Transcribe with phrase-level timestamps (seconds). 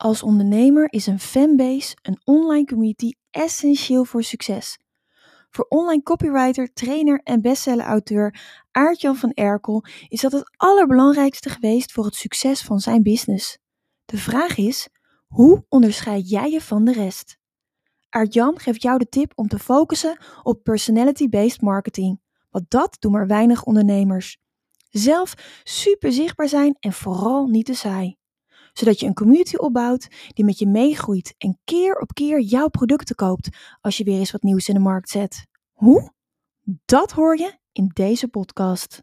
[0.00, 4.78] Als ondernemer is een fanbase, een online community, essentieel voor succes.
[5.50, 8.40] Voor online copywriter, trainer en bestseller-auteur
[8.70, 13.58] Aart-Jan van Erkel is dat het allerbelangrijkste geweest voor het succes van zijn business.
[14.04, 14.88] De vraag is,
[15.26, 17.38] hoe onderscheid jij je van de rest?
[18.08, 22.20] Aart-Jan geeft jou de tip om te focussen op personality-based marketing,
[22.50, 24.38] want dat doen maar weinig ondernemers.
[24.90, 28.18] Zelf super zichtbaar zijn en vooral niet te saai
[28.72, 33.16] zodat je een community opbouwt die met je meegroeit en keer op keer jouw producten
[33.16, 33.48] koopt
[33.80, 35.46] als je weer eens wat nieuws in de markt zet.
[35.72, 36.12] Hoe?
[36.84, 39.02] Dat hoor je in deze podcast.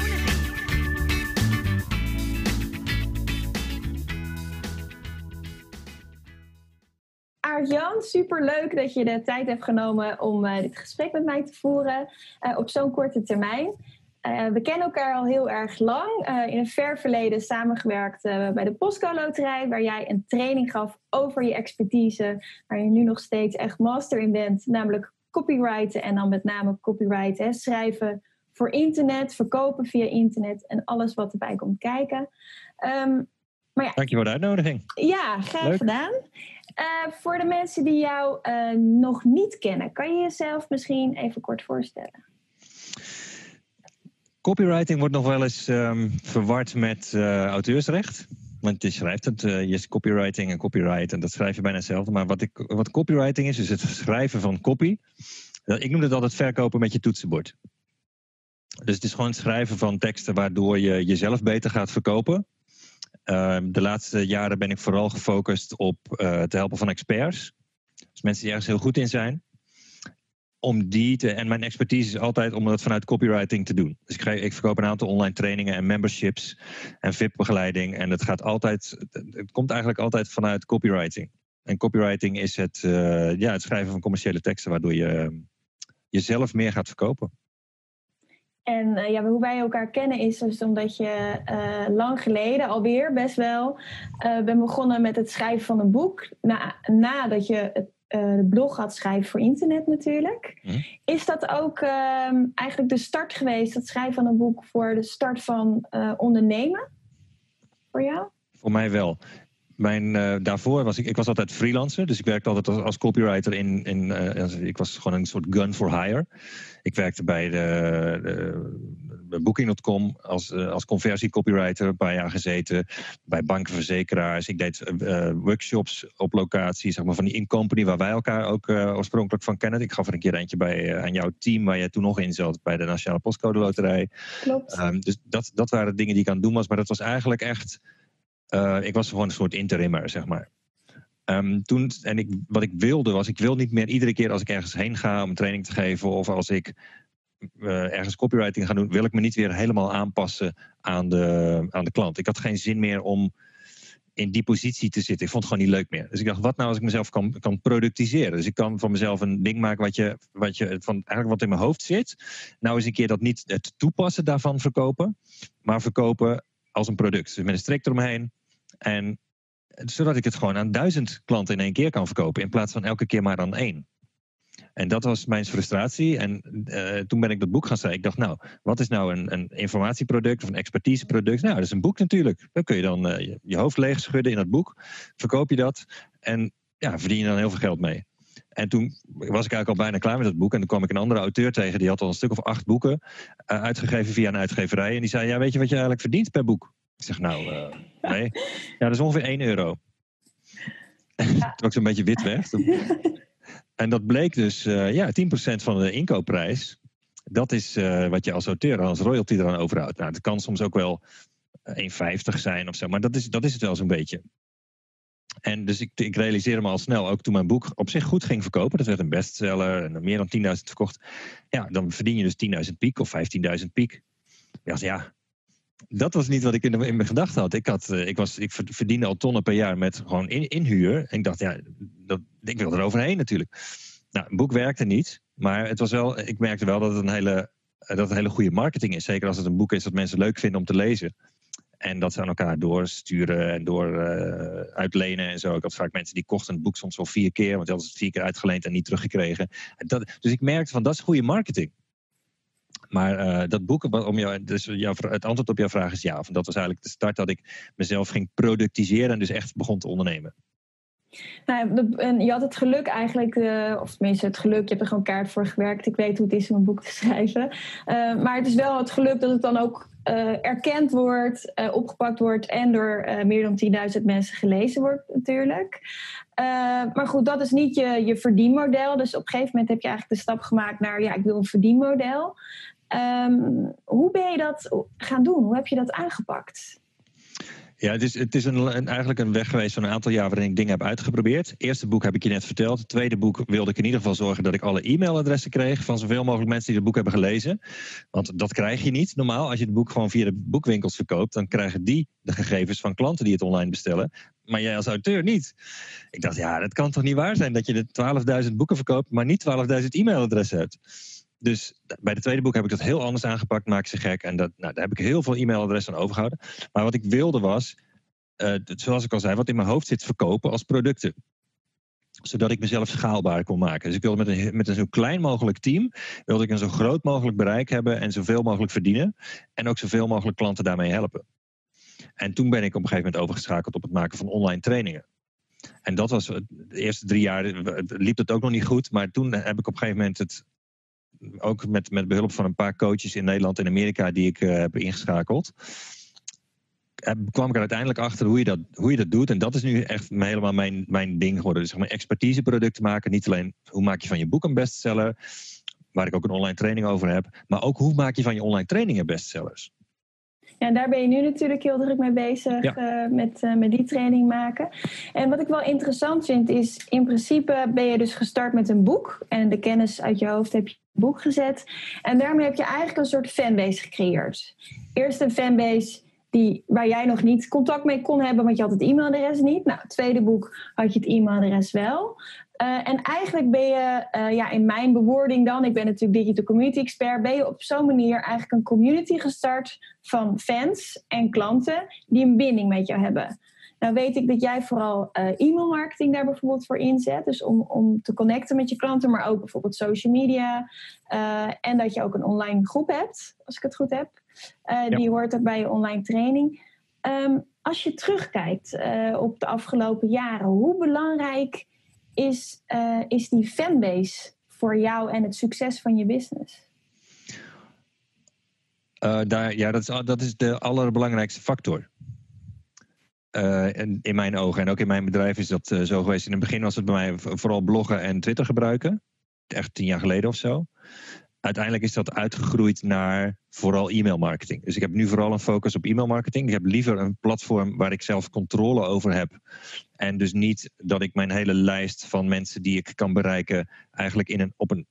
[7.99, 11.53] super leuk dat je de tijd hebt genomen om uh, dit gesprek met mij te
[11.53, 12.09] voeren
[12.41, 13.73] uh, op zo'n korte termijn.
[14.27, 16.27] Uh, we kennen elkaar al heel erg lang.
[16.47, 18.21] in een ver verleden samengewerkt
[18.53, 23.03] bij de Postco Loterij, waar jij een training gaf over je expertise, waar je nu
[23.03, 28.21] nog steeds echt master in bent, namelijk copywriten en dan met name copywriten, schrijven
[28.53, 32.29] voor internet, verkopen via internet en alles wat erbij komt kijken.
[32.85, 33.29] Um,
[33.73, 34.83] maar ja, Dank je voor de uitnodiging.
[34.95, 36.11] Ja, graag gedaan.
[36.75, 41.41] Uh, voor de mensen die jou uh, nog niet kennen, kan je jezelf misschien even
[41.41, 42.25] kort voorstellen?
[44.41, 48.27] Copywriting wordt nog wel eens um, verward met uh, auteursrecht.
[48.61, 52.11] Want je schrijft het, je is copywriting en copyright en dat schrijf je bijna hetzelfde.
[52.11, 54.97] Maar wat, ik, wat copywriting is, is het schrijven van copy.
[55.65, 57.55] Ik noem het altijd verkopen met je toetsenbord.
[58.83, 62.45] Dus het is gewoon het schrijven van teksten waardoor je jezelf beter gaat verkopen.
[63.23, 67.53] Ehm, de laatste jaren ben ik vooral gefocust op uh, het helpen van experts.
[68.11, 69.43] Dus mensen die ergens heel goed in zijn.
[70.59, 73.97] Om die te, en mijn expertise is altijd om dat vanuit copywriting te doen.
[74.05, 76.59] Dus ik, ik verkoop een aantal online trainingen en memberships
[76.99, 77.97] en VIP-begeleiding.
[77.97, 78.95] En het, gaat altijd,
[79.29, 81.31] het komt eigenlijk altijd vanuit copywriting.
[81.63, 85.41] En copywriting is het, uh, ja, het schrijven van commerciële teksten, waardoor je
[86.09, 87.31] jezelf meer gaat verkopen.
[88.71, 93.13] En uh, ja, hoe wij elkaar kennen is dus omdat je uh, lang geleden alweer
[93.13, 93.79] best wel
[94.25, 96.29] uh, bent begonnen met het schrijven van een boek.
[96.41, 100.59] Na, nadat je het de blog had schrijven voor internet natuurlijk.
[100.61, 100.77] Mhm.
[101.05, 105.03] Is dat ook ehm, eigenlijk de start geweest, het schrijven van een boek, voor de
[105.03, 105.85] start van
[106.17, 106.89] ondernemen?
[107.91, 108.27] Voor jou?
[108.51, 109.17] Voor mij wel.
[109.81, 112.97] Mijn, uh, daarvoor was ik, ik was altijd freelancer, dus ik werkte altijd als, als
[112.97, 116.25] copywriter in, in uh, ik was gewoon een soort gun for hire.
[116.81, 118.19] Ik werkte bij de,
[119.29, 122.85] de Booking.com als, uh, als conversiecopywriter een paar jaar gezeten,
[123.23, 124.47] bij banken, verzekeraars.
[124.47, 124.83] Ik deed
[125.33, 129.81] workshops op locatie, zeg maar van die in-company waar wij elkaar ook oorspronkelijk van kennen.
[129.81, 132.33] Ik gaf er een keer eentje bij aan jouw team waar jij toen nog in
[132.33, 134.09] zat bij de Nationale Postcode Loterij.
[134.41, 134.79] Klopt.
[134.79, 136.99] Um, dus dat, dat waren dingen die ik aan het doen was, maar dat was
[136.99, 137.79] eigenlijk echt
[138.53, 140.49] uh, ik was gewoon een soort interimmer, zeg maar.
[141.25, 144.41] Um, toen, en ik, wat ik wilde was, ik wil niet meer iedere keer als
[144.41, 146.73] ik ergens heen ga om training te geven of als ik
[147.59, 151.85] uh, ergens copywriting ga doen, wil ik me niet weer helemaal aanpassen aan de, aan
[151.85, 152.17] de klant.
[152.17, 153.33] Ik had geen zin meer om
[154.13, 155.25] in die positie te zitten.
[155.25, 156.07] Ik vond het gewoon niet leuk meer.
[156.09, 158.31] Dus ik dacht, wat nou als ik mezelf kan, kan productiseren?
[158.31, 161.41] Dus ik kan van mezelf een ding maken wat je, wat je van eigenlijk wat
[161.41, 162.15] in mijn hoofd zit.
[162.59, 165.17] Nou eens een keer dat niet het toepassen daarvan verkopen,
[165.61, 167.35] maar verkopen als een product.
[167.35, 168.31] Dus met een strik eromheen,
[168.81, 169.19] en
[169.71, 172.83] zodat ik het gewoon aan duizend klanten in één keer kan verkopen, in plaats van
[172.83, 173.87] elke keer maar aan één.
[174.73, 176.17] En dat was mijn frustratie.
[176.17, 177.99] En uh, toen ben ik dat boek gaan schrijven.
[177.99, 181.41] Ik dacht, nou, wat is nou een, een informatieproduct of een expertiseproduct?
[181.41, 182.47] Nou, dat is een boek natuurlijk.
[182.51, 184.75] Dan kun je dan je, je, hoofd leeg schudden in dat boek.
[185.15, 185.85] Verkoop je dat
[186.19, 188.05] en ja, verdien je dan heel veel geld mee.
[188.49, 190.53] En toen was ik eigenlijk al bijna klaar met dat boek.
[190.53, 191.79] En toen kwam ik een andere auteur tegen.
[191.79, 194.93] Die had al een stuk of acht boeken uh, uitgegeven via een uitgeverij.
[194.93, 196.73] En die zei, ja, weet je wat je eigenlijk verdient per boek?
[197.01, 197.67] Ik zeg, nou, uh,
[198.01, 198.29] nee.
[198.79, 199.75] Ja, dat is ongeveer 1 euro.
[201.15, 201.53] Ja.
[201.55, 202.49] Toen ik zo'n beetje wit werd.
[203.75, 205.11] en dat bleek dus, uh, ja, 10%
[205.55, 206.79] van de inkoopprijs.
[207.23, 209.97] Dat is uh, wat je als auteur, als royalty eraan overhoudt.
[209.97, 211.01] Nou, het kan soms ook wel
[211.63, 211.85] 1,50
[212.35, 212.87] zijn of zo.
[212.87, 214.21] Maar dat is, dat is het wel zo'n beetje.
[215.39, 218.23] En dus ik, ik realiseerde me al snel, ook toen mijn boek op zich goed
[218.23, 220.99] ging verkopen, dat werd een bestseller en meer dan 10.000 verkocht.
[221.49, 223.13] Ja, dan verdien je dus 10.000 piek of
[223.59, 224.01] 15.000 piek.
[224.63, 225.13] Ja, ja,
[225.87, 227.53] dat was niet wat ik in, in mijn gedachten had.
[227.53, 231.05] Ik, had uh, ik, was, ik verdiende al tonnen per jaar met gewoon in, inhuur.
[231.07, 231.59] En ik dacht, ja,
[232.43, 233.57] ik wil er overheen natuurlijk.
[234.11, 237.13] Nou, een boek werkte niet, maar het was wel, ik merkte wel dat het een
[237.13, 239.03] hele, dat het een hele goede marketing is.
[239.03, 241.15] Zeker als het een boek is dat mensen leuk vinden om te lezen.
[241.77, 245.55] En dat ze aan elkaar doorsturen en door uh, uitlenen en zo.
[245.55, 247.89] Ik had vaak mensen die kochten het boek soms al vier keer, want die hadden
[247.89, 249.47] het vier keer uitgeleend en niet teruggekregen.
[249.77, 251.71] Dat, dus ik merkte van dat is goede marketing.
[252.91, 256.23] Maar uh, dat boek, om jou, dus jouw, het antwoord op jouw vraag is ja.
[256.23, 259.79] Van dat was eigenlijk de start dat ik mezelf ging productiseren en dus echt begon
[259.79, 260.35] te ondernemen.
[261.45, 264.87] Nou, en je had het geluk eigenlijk, uh, of tenminste het geluk, je hebt er
[264.87, 265.85] gewoon kaart voor gewerkt.
[265.85, 267.49] Ik weet hoe het is om een boek te schrijven.
[267.85, 269.89] Uh, maar het is wel het geluk dat het dan ook
[270.41, 275.79] erkend wordt, opgepakt wordt en door meer dan 10.000 mensen gelezen wordt natuurlijk.
[276.93, 278.97] maar goed, dat is niet je, je verdienmodel.
[278.97, 281.37] Dus op een gegeven moment heb je eigenlijk de stap gemaakt naar, ja, ik wil
[281.37, 282.35] een verdienmodel.
[282.95, 285.43] Um, hoe ben je dat gaan doen?
[285.43, 286.79] Hoe heb je dat aangepakt?
[287.81, 290.49] Ja, het is, het is een, eigenlijk een weg geweest van een aantal jaar waarin
[290.49, 291.49] ik dingen heb uitgeprobeerd.
[291.49, 292.79] Het eerste boek heb ik je net verteld.
[292.79, 295.97] Het tweede boek wilde ik in ieder geval zorgen dat ik alle e-mailadressen kreeg van
[295.99, 297.59] zoveel mogelijk mensen die het boek hebben gelezen.
[298.11, 299.49] Want dat krijg je niet normaal.
[299.49, 302.93] Als je het boek gewoon via de boekwinkels verkoopt, dan krijgen die de gegevens van
[302.93, 304.11] klanten die het online bestellen.
[304.45, 305.53] Maar jij als auteur niet.
[306.09, 309.11] Ik dacht, ja, dat kan toch niet waar zijn dat je de 12.000 boeken verkoopt,
[309.11, 309.45] maar niet
[309.81, 310.77] 12.000 e-mailadressen hebt.
[311.41, 314.23] Dus bij het tweede boek heb ik dat heel anders aangepakt, maak ze gek.
[314.23, 316.39] En dat, nou, daar heb ik heel veel e-mailadressen aan overgehouden.
[316.71, 317.77] Maar wat ik wilde was,
[318.37, 321.13] uh, zoals ik al zei, wat in mijn hoofd zit, verkopen als producten
[322.11, 323.87] zodat ik mezelf schaalbaar kon maken.
[323.87, 325.91] Dus ik wilde met een, met zo klein mogelijk team,
[326.25, 329.15] wilde ik een zo groot mogelijk bereik hebben en zoveel mogelijk verdienen.
[329.53, 331.25] En ook zoveel mogelijk klanten daarmee helpen.
[332.13, 335.05] En toen ben ik op een gegeven moment overgeschakeld op het maken van online trainingen.
[335.81, 337.43] En dat was de eerste drie jaar
[337.85, 338.91] liep het ook nog niet goed.
[338.91, 340.43] Maar toen heb ik op een gegeven moment het
[341.37, 344.57] ook met, met behulp van een paar coaches in Nederland en Amerika die ik uh,
[344.57, 345.51] heb ingeschakeld.
[347.31, 349.29] kwam ik er uiteindelijk achter hoe je, dat, hoe je dat doet.
[349.29, 351.61] En dat is nu echt helemaal mijn, mijn ding geworden.
[351.61, 353.11] Dus zeg maar expertiseproducten maken.
[353.11, 355.17] Niet alleen hoe maak je van je boek een bestseller.
[355.91, 357.43] Waar ik ook een online training over heb.
[357.47, 359.71] Maar ook hoe maak je van je online trainingen bestsellers.
[360.61, 363.83] Ja, daar ben je nu natuurlijk heel druk mee bezig uh, met, uh, met die
[363.83, 364.69] training maken.
[365.13, 368.83] En wat ik wel interessant vind is, in principe ben je dus gestart met een
[368.83, 369.25] boek.
[369.27, 371.63] En de kennis uit je hoofd heb je boek gezet.
[372.01, 374.55] En daarmee heb je eigenlijk een soort fanbase gecreëerd.
[374.93, 378.71] Eerst een fanbase die, waar jij nog niet contact mee kon hebben, want je had
[378.71, 379.65] het e-mailadres niet.
[379.65, 382.21] Nou, het tweede boek had je het e-mailadres wel.
[382.61, 386.43] Uh, en eigenlijk ben je, uh, ja, in mijn bewoording dan, ik ben natuurlijk digital
[386.43, 391.87] community expert, ben je op zo'n manier eigenlijk een community gestart van fans en klanten
[392.07, 393.39] die een binding met jou hebben.
[393.79, 397.25] Nou weet ik dat jij vooral uh, e-mail marketing daar bijvoorbeeld voor inzet.
[397.25, 400.69] Dus om, om te connecten met je klanten, maar ook bijvoorbeeld social media.
[401.61, 404.09] En dat je ook een online groep hebt, als ik het goed heb.
[404.63, 404.89] Ja.
[404.89, 406.63] Die hoort ook bij je online training.
[407.01, 408.77] Um, als je terugkijkt
[409.19, 411.65] op de afgelopen jaren, hoe belangrijk
[412.13, 412.63] is,
[413.07, 416.69] is die fanbase voor jou en het succes van je business?
[419.27, 421.89] daar, ja, dat is, dat is de allerbelangrijkste factor.
[423.31, 426.25] Uh, in mijn ogen en ook in mijn bedrijf is dat zo geweest.
[426.25, 429.01] In het begin was het bij mij vooral bloggen en Twitter gebruiken.
[429.47, 430.65] Echt tien jaar geleden of zo.
[431.41, 434.63] Uiteindelijk is dat uitgegroeid naar vooral e-mail marketing.
[434.63, 436.47] Dus ik heb nu vooral een focus op e-mail marketing.
[436.47, 439.39] Ik heb liever een platform waar ik zelf controle over heb.
[439.95, 444.29] En dus niet dat ik mijn hele lijst van mensen die ik kan bereiken, eigenlijk
[444.29, 444.87] in een, op een,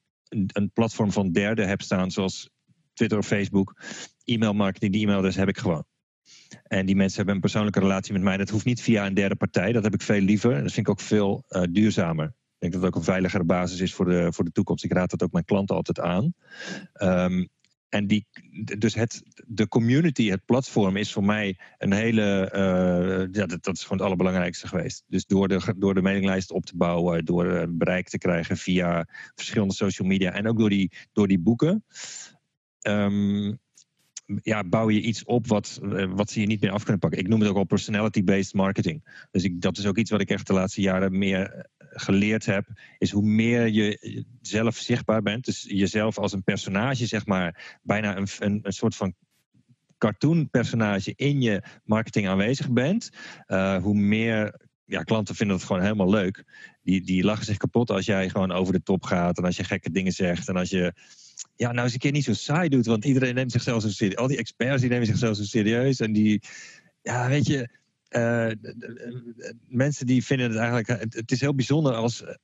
[0.47, 2.51] een platform van derden heb staan, zoals
[2.93, 3.83] Twitter of Facebook.
[4.25, 5.85] E-mail marketing, die e-mailadres heb ik gewoon.
[6.63, 8.37] En die mensen hebben een persoonlijke relatie met mij.
[8.37, 9.73] Dat hoeft niet via een derde partij.
[9.73, 10.53] Dat heb ik veel liever.
[10.53, 12.35] En dat vind ik ook veel uh, duurzamer.
[12.61, 14.85] Ik denk dat het ook een veiligere basis is voor de, voor de toekomst.
[14.85, 16.35] Ik raad dat ook mijn klanten altijd aan.
[17.03, 17.49] Um,
[17.89, 18.27] en die,
[18.79, 22.51] dus het, de community, het platform, is voor mij een hele.
[22.55, 25.05] Uh, ja, dat, dat, is gewoon het allerbelangrijkste geweest.
[25.07, 29.75] Dus door de, door de mailinglijst op te bouwen, door bereik te krijgen via verschillende
[29.75, 31.85] social media en ook door die, door die boeken.
[32.83, 33.59] Um,
[34.43, 37.19] ja, bouw je iets op wat, eh, wat ze je niet meer af kunnen pakken.
[37.19, 39.27] Ik noem het ook al personality-based marketing.
[39.31, 42.47] Dus ik, dat is ook iets wat ik echt de laatste jaren meer eh, geleerd
[42.47, 42.67] heb.
[42.99, 45.45] Is hoe meer je zelf zichtbaar bent.
[45.45, 49.15] Dus jezelf als een personage, zeg maar, bijna een, een, een soort van
[49.99, 53.11] cartoon-personage in je marketing aanwezig bent.
[53.47, 56.45] Uh, hoe meer ja, klanten vinden het gewoon helemaal leuk.
[56.83, 59.39] Die, die lachen zich kapot als jij gewoon over de top gaat.
[59.39, 60.49] En als je gekke dingen zegt.
[60.49, 60.93] En als je
[61.57, 62.87] ja, nou eens een keer niet zo saai doet.
[62.87, 64.17] Want iedereen neemt zichzelf zo serieus.
[64.17, 66.01] Al die experts die nemen zichzelf zo serieus.
[66.01, 66.43] En die,
[67.03, 67.69] ja, weet je, eh,
[69.69, 70.89] mensen die vinden het eigenlijk.
[70.89, 72.23] Het, het is heel bijzonder als.
[72.25, 72.35] eh,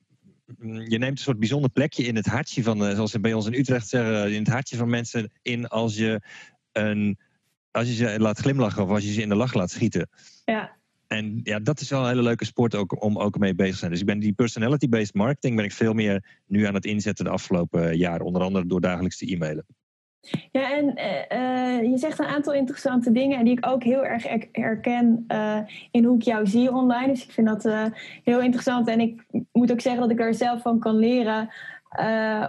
[0.87, 3.45] Je neemt een soort bijzonder plekje in het hartje van, eh, zoals ze bij ons
[3.45, 6.21] in Utrecht zeggen, in het hartje van mensen in als je,
[6.71, 7.17] een,
[7.71, 10.09] als je ze laat glimlachen of als je ze in de lach laat schieten.
[10.45, 10.75] Ja.
[11.07, 13.77] En ja, dat is wel een hele leuke sport ook, om ook mee bezig te
[13.79, 13.91] zijn.
[13.91, 17.31] Dus ik ben die personality-based marketing ben ik veel meer nu aan het inzetten de
[17.31, 18.25] afgelopen jaren.
[18.25, 19.65] Onder andere door dagelijks te e-mailen.
[20.51, 24.27] Ja, en eh, eh, je zegt een aantal interessante dingen die ik ook heel erg
[24.27, 25.59] her- herken eh,
[25.91, 27.07] in hoe ik jou zie online.
[27.07, 27.91] Dus ik vind dat
[28.23, 31.49] heel interessant en ik moet ook zeggen dat ik daar zelf van kan leren.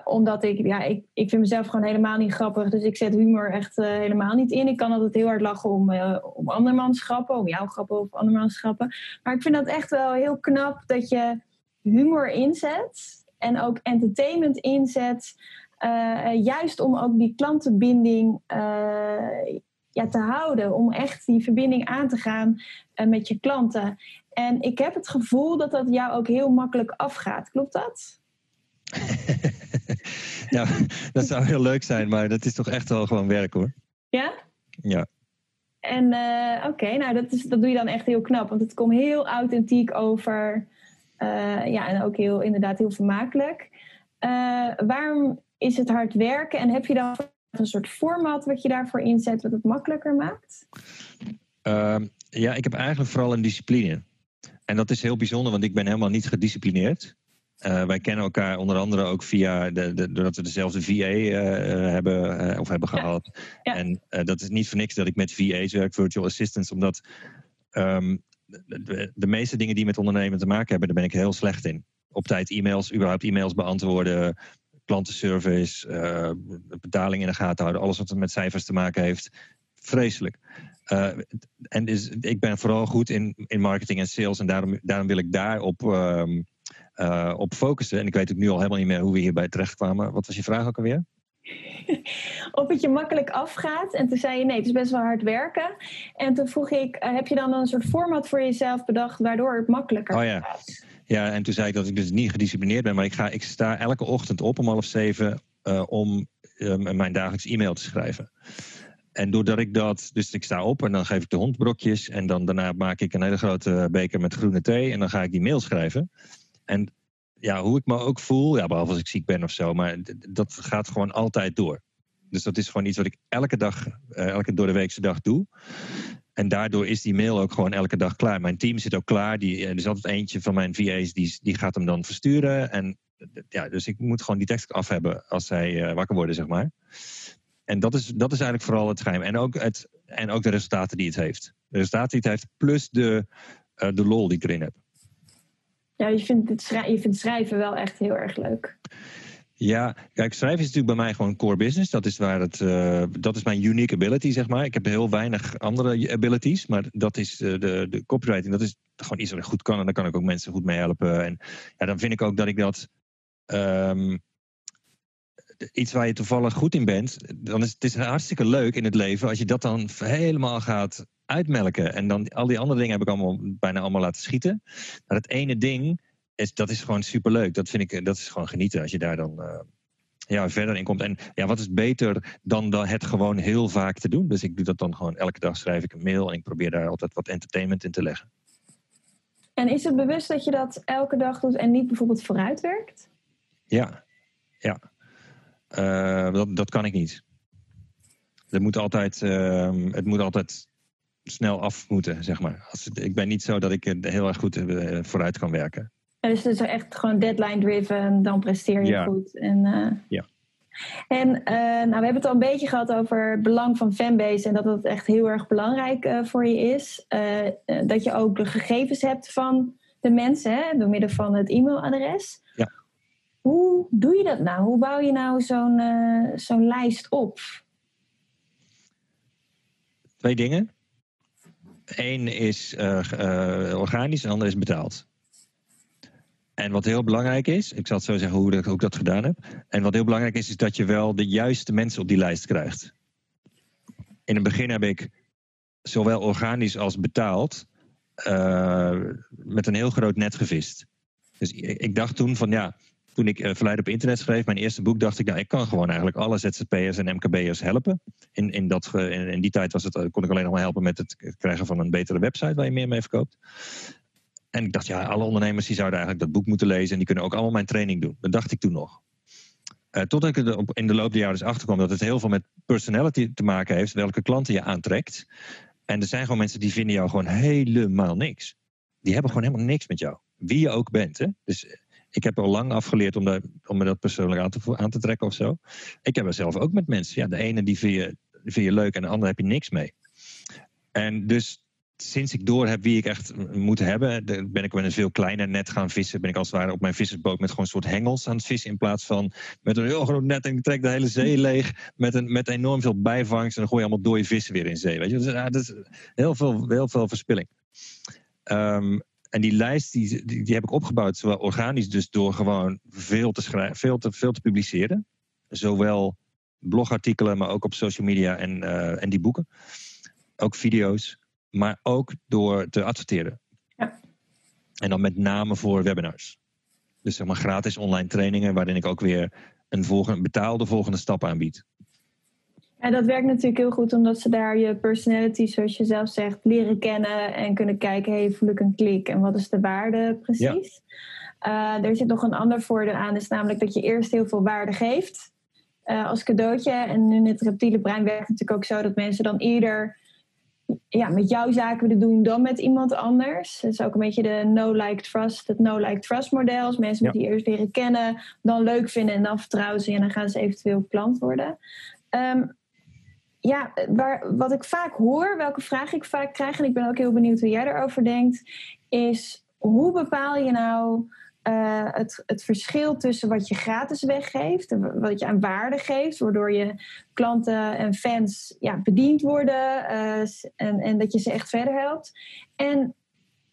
[0.04, 2.70] omdat ik, ja, ik, ik vind mezelf gewoon helemaal niet grappig.
[2.70, 4.68] Dus ik zet humor echt helemaal niet in.
[4.68, 5.92] Ik kan altijd heel hard lachen om,
[6.35, 8.94] om andermans grappen, om jouw grappen of andermans grappen.
[9.23, 11.40] Maar ik vind dat echt wel heel knap dat je
[11.82, 15.35] humor inzet en ook entertainment inzet.
[15.78, 19.58] Eh, juist om ook die klantenbinding eh,
[19.90, 20.75] ja, te houden.
[20.75, 22.61] Om echt die verbinding aan te gaan
[22.94, 23.97] eh, met je klanten.
[24.32, 27.50] En ik heb het gevoel dat dat jou ook heel makkelijk afgaat.
[27.50, 28.20] Klopt dat?
[30.49, 30.66] ja,
[31.12, 33.75] dat zou heel leuk zijn, maar dat is toch echt wel gewoon werk hoor.
[34.08, 34.32] Ja?
[34.70, 35.06] Ja.
[35.80, 38.49] En eh, oké, nou dat, is, dat doe je dan echt heel knap.
[38.49, 40.66] Want het komt heel authentiek over.
[41.16, 43.70] Eh, ja, en ook heel, inderdaad heel vermakelijk.
[44.18, 46.58] Eh, waarom is het hard werken?
[46.58, 47.16] En heb je dan
[47.50, 50.66] een soort format wat je daarvoor inzet, wat het makkelijker maakt?
[51.62, 54.02] Ehm, ja, ik heb eigenlijk vooral een discipline.
[54.64, 57.16] En dat is heel bijzonder, want ik ben helemaal niet gedisciplineerd.
[57.58, 61.72] Eh, wij kennen elkaar onder andere ook via, de, de, doordat we dezelfde VA eh,
[61.72, 63.38] eh, hebben, of hebben gehad.
[63.62, 63.74] Ja.
[63.74, 67.00] En dat is niet voor niks dat ik met VA's werk, virtual assistants, omdat
[67.70, 71.32] ehm, de- de meeste dingen die met ondernemen te maken hebben, daar ben ik heel
[71.32, 71.84] slecht in.
[72.08, 74.36] Op tijd e-mails, überhaupt e-mails beantwoorden,
[74.88, 76.30] klantenservice, eh,
[76.80, 79.30] betaling in de gaten houden, alles wat met cijfers te maken heeft.
[79.75, 80.38] Vreselijk.
[80.85, 81.11] Eh,
[81.62, 85.18] en dus, ik ben vooral goed in, in marketing en sales en daarom, daarom wil
[85.18, 85.83] ik daarop
[86.95, 87.99] eh, op focussen.
[87.99, 90.12] En ik weet ook nu al helemaal niet meer hoe we hierbij terechtkwamen.
[90.12, 91.04] Wat was je vraag ook alweer?
[92.61, 93.95] Of het je makkelijk afgaat.
[93.95, 95.76] En toen zei je nee, het is best wel hard werken.
[96.14, 99.68] En toen vroeg ik, heb je dan een soort format voor jezelf bedacht waardoor het
[99.68, 100.40] makkelijker Oh ja.
[100.40, 100.87] gaat?
[101.08, 103.42] Ja, en toen zei ik dat ik dus niet gedisciplineerd ben, maar ik, ga, ik
[103.42, 108.30] sta elke ochtend op om half zeven eh, om eh, mijn dagelijks e-mail te schrijven.
[109.12, 112.08] En doordat ik dat, dus ik sta op en dan geef ik de hond brokjes
[112.08, 115.22] en dan daarna maak ik een hele grote beker met groene thee en dan ga
[115.22, 116.10] ik die mail schrijven.
[116.64, 116.92] En
[117.40, 119.96] ja, hoe ik me ook voel, ja, behalve als ik ziek ben of zo, maar
[120.28, 121.80] dat gaat gewoon altijd door.
[122.30, 125.20] Dus dat is gewoon iets wat ik elke dag, eh, elke door de weekse dag
[125.20, 125.46] doe.
[126.38, 128.40] En daardoor is die mail ook gewoon elke dag klaar.
[128.40, 129.38] Mijn team zit ook klaar.
[129.38, 132.71] Die, er is altijd eentje van mijn VA's die, die gaat hem dan versturen.
[132.71, 132.99] En
[133.49, 136.47] ja, dus ik moet gewoon die tekst af hebben als zij eh, wakker worden, zeg
[136.47, 136.71] maar.
[137.64, 139.23] En dat is, dat is eigenlijk vooral het geheim.
[139.23, 141.54] En ook, het, en ook de resultaten die het heeft.
[141.68, 143.26] De resultaten die het heeft, plus de,
[143.75, 144.75] eh, de lol die ik erin heb.
[145.97, 148.78] Ja, je vindt, het je vindt schrijven wel echt heel erg leuk.
[149.60, 151.90] Ja, kijk, schrijven is natuurlijk bij mij gewoon core business.
[151.90, 154.64] Dat is, waar het, eh, dat is mijn unique ability, zeg maar.
[154.64, 158.52] Ik heb heel weinig andere abilities, maar dat is eh, de, de copywriting.
[158.52, 160.64] Dat is gewoon iets wat ik goed kan en daar kan ik ook mensen goed
[160.64, 161.24] mee helpen.
[161.24, 161.38] En
[161.76, 162.88] ja, dan vind ik ook dat ik dat...
[163.46, 164.16] ehm,
[165.72, 168.94] iets waar je toevallig goed in bent, dan is het is hartstikke leuk in het
[168.94, 171.94] leven als je dat dan helemaal gaat uitmelken.
[171.94, 174.62] En dan al die andere dingen heb ik allemaal bijna allemaal laten schieten.
[175.06, 176.00] Maar het ene ding,
[176.38, 177.54] is, dat is gewoon superleuk.
[177.54, 179.61] Dat vind ik, eh, dat is gewoon genieten als je daar dan eh,
[180.18, 181.00] ja, verder in komt.
[181.00, 184.28] En ja, wat is beter dan, dan het gewoon heel vaak te doen?
[184.28, 186.71] Dus ik doe dat dan gewoon elke dag schrijf ik een mail en ik probeer
[186.71, 188.30] daar altijd wat entertainment in te leggen.
[189.54, 193.11] En is het bewust dat je dat elke dag doet en niet bijvoorbeeld vooruit werkt?
[193.66, 194.04] Ja,
[194.59, 194.80] ja.
[195.68, 197.23] Eh, dat, dat kan ik niet.
[198.49, 200.68] Het moet altijd, ehm, het moet altijd
[201.23, 202.66] snel af moeten, zeg maar.
[202.71, 204.57] Als het, ik ben niet zo dat ik heel erg goed
[205.02, 205.92] vooruit kan werken.
[206.20, 209.04] Dus het is echt gewoon deadline driven, dan presteer je Ja.
[209.04, 209.38] goed.
[209.38, 210.25] En, eh, Ja.
[211.08, 214.48] En eh, nou, we hebben het al een beetje gehad over het belang van fanbase
[214.48, 217.06] en dat het echt heel erg belangrijk eh, voor je is.
[217.87, 222.42] Dat je ook de gegevens hebt van de mensen hè, door middel van het e-mailadres.
[222.56, 222.70] Ja.
[223.40, 224.62] Hoe doe je dat nou?
[224.62, 225.80] Hoe bouw je nou zo'n
[226.34, 227.38] zo'n lijst op?
[230.16, 230.70] Twee dingen.
[231.84, 232.76] Eén is
[233.75, 235.07] organisch en de ander is betaald.
[236.58, 239.38] En wat heel belangrijk is, ik zal het zo zeggen hoe, ik- dat gedaan heb.
[239.68, 242.46] En wat heel belangrijk is, is dat je wel de juiste mensen op die lijst
[242.46, 242.92] krijgt.
[244.24, 245.08] In het begin heb ik
[245.82, 247.66] zowel organisch als betaald
[248.14, 250.86] eh, met een heel groot net gevist.
[251.38, 252.76] Dus ik, dacht toen van ja,
[253.14, 255.66] toen ik uh, Verleid op internet schreef, mijn eerste boek, dacht ik, nou, ik kan
[255.66, 258.00] gewoon eigenlijk alle ZZP'ers en MKB'ers helpen.
[258.32, 260.82] In, in, dat, in, in, die tijd was het, kon ik alleen nog maar helpen
[260.82, 263.36] met het krijgen van een betere website waar je meer mee verkoopt.
[264.50, 267.07] En ik dacht, ja, alle ondernemers die zouden eigenlijk dat boek moeten lezen en die
[267.07, 268.17] kunnen ook allemaal mijn training doen.
[268.21, 269.00] Dat dacht ik toen nog.
[269.93, 272.28] Uh, totdat ik er in de loop der jaren dus achterkwam dat het heel veel
[272.28, 275.26] met personality te maken heeft, welke klanten je aantrekt.
[275.85, 278.57] En er zijn gewoon mensen die vinden jou gewoon helemaal niks.
[279.00, 280.17] Die hebben gewoon helemaal niks met jou.
[280.37, 281.19] Wie je ook bent.
[281.19, 281.26] Hè?
[281.45, 281.73] Dus eh,
[282.11, 284.99] ik heb al lang afgeleerd om, de, om me dat persoonlijk aan te, aan te
[284.99, 285.57] trekken of zo.
[286.02, 287.23] Ik heb er zelf ook met mensen.
[287.23, 289.71] Ja, de ene die vind je, vind je leuk en de andere heb je niks
[289.71, 289.93] mee.
[290.93, 291.62] En dus
[292.02, 295.49] sinds ik door heb wie ik echt moet hebben, ben ik met een veel kleiner
[295.49, 296.21] net gaan vissen.
[296.21, 298.45] Ben ik als het ware op mijn vissersboot met gewoon een soort hengels aan het
[298.45, 298.71] vissen.
[298.71, 301.93] In plaats van met een heel groot net en ik trek de hele zee leeg.
[301.97, 303.57] Met, een, met enorm veel bijvangst.
[303.57, 304.99] En dan gooi je allemaal dode vissen weer in zee.
[304.99, 305.19] Weet je?
[305.19, 305.75] Dus, dat is
[306.14, 307.49] heel veel, heel veel verspilling.
[308.45, 312.78] Um, en die lijst die, die, die, heb ik opgebouwd, zowel organisch, dus door gewoon
[312.88, 315.07] veel te schrijven, veel te, veel te publiceren.
[315.49, 316.17] Zowel
[316.59, 319.49] blogartikelen, maar ook op social media en, uh, en die boeken.
[320.37, 321.19] Ook video's
[321.50, 323.40] maar ook door te adverteren.
[323.76, 324.00] Ja.
[324.75, 326.38] En dan met name voor webinars.
[327.02, 329.33] Dus zeg maar gratis online trainingen, waarin ik ook weer
[329.69, 331.64] een volgende, betaalde volgende stap aanbied.
[332.78, 336.38] En dat werkt natuurlijk heel goed, omdat ze daar je personality, zoals je zelf zegt,
[336.43, 340.19] leren kennen en kunnen kijken, hey, voel ik een klik en wat is de waarde
[340.23, 340.83] precies.
[341.40, 341.78] Ja.
[341.81, 344.43] Uh, er zit nog een ander voordeel aan, is namelijk dat je eerst heel veel
[344.43, 345.33] waarde geeft
[345.85, 346.71] uh, als cadeautje.
[346.71, 349.97] En in het reptiele brein werkt het natuurlijk ook zo dat mensen dan eerder
[350.88, 353.60] ja, met jouw zaken willen doen dan met iemand anders.
[353.60, 356.66] Dat is ook een beetje de no-like-trust, het no-like-trust model.
[356.66, 357.12] Als mensen ja.
[357.12, 360.40] die eerst leren kennen, dan leuk vinden en dan vertrouwen ze en dan gaan ze
[360.40, 361.58] eventueel klant worden.
[362.08, 362.46] Ehm,
[363.40, 366.98] ja, waar, wat ik vaak hoor, welke vraag ik vaak krijg, en ik ben ook
[366.98, 368.42] heel benieuwd hoe jij erover denkt,
[368.88, 371.06] is hoe bepaal je nou
[371.49, 376.52] uh, het, het verschil tussen wat je gratis weggeeft, wat je aan waarde geeft, waardoor
[376.52, 376.75] je
[377.12, 380.21] klanten en fans ja, bediend worden uh,
[380.57, 382.12] en, en dat je ze echt verder helpt,
[382.57, 382.95] en,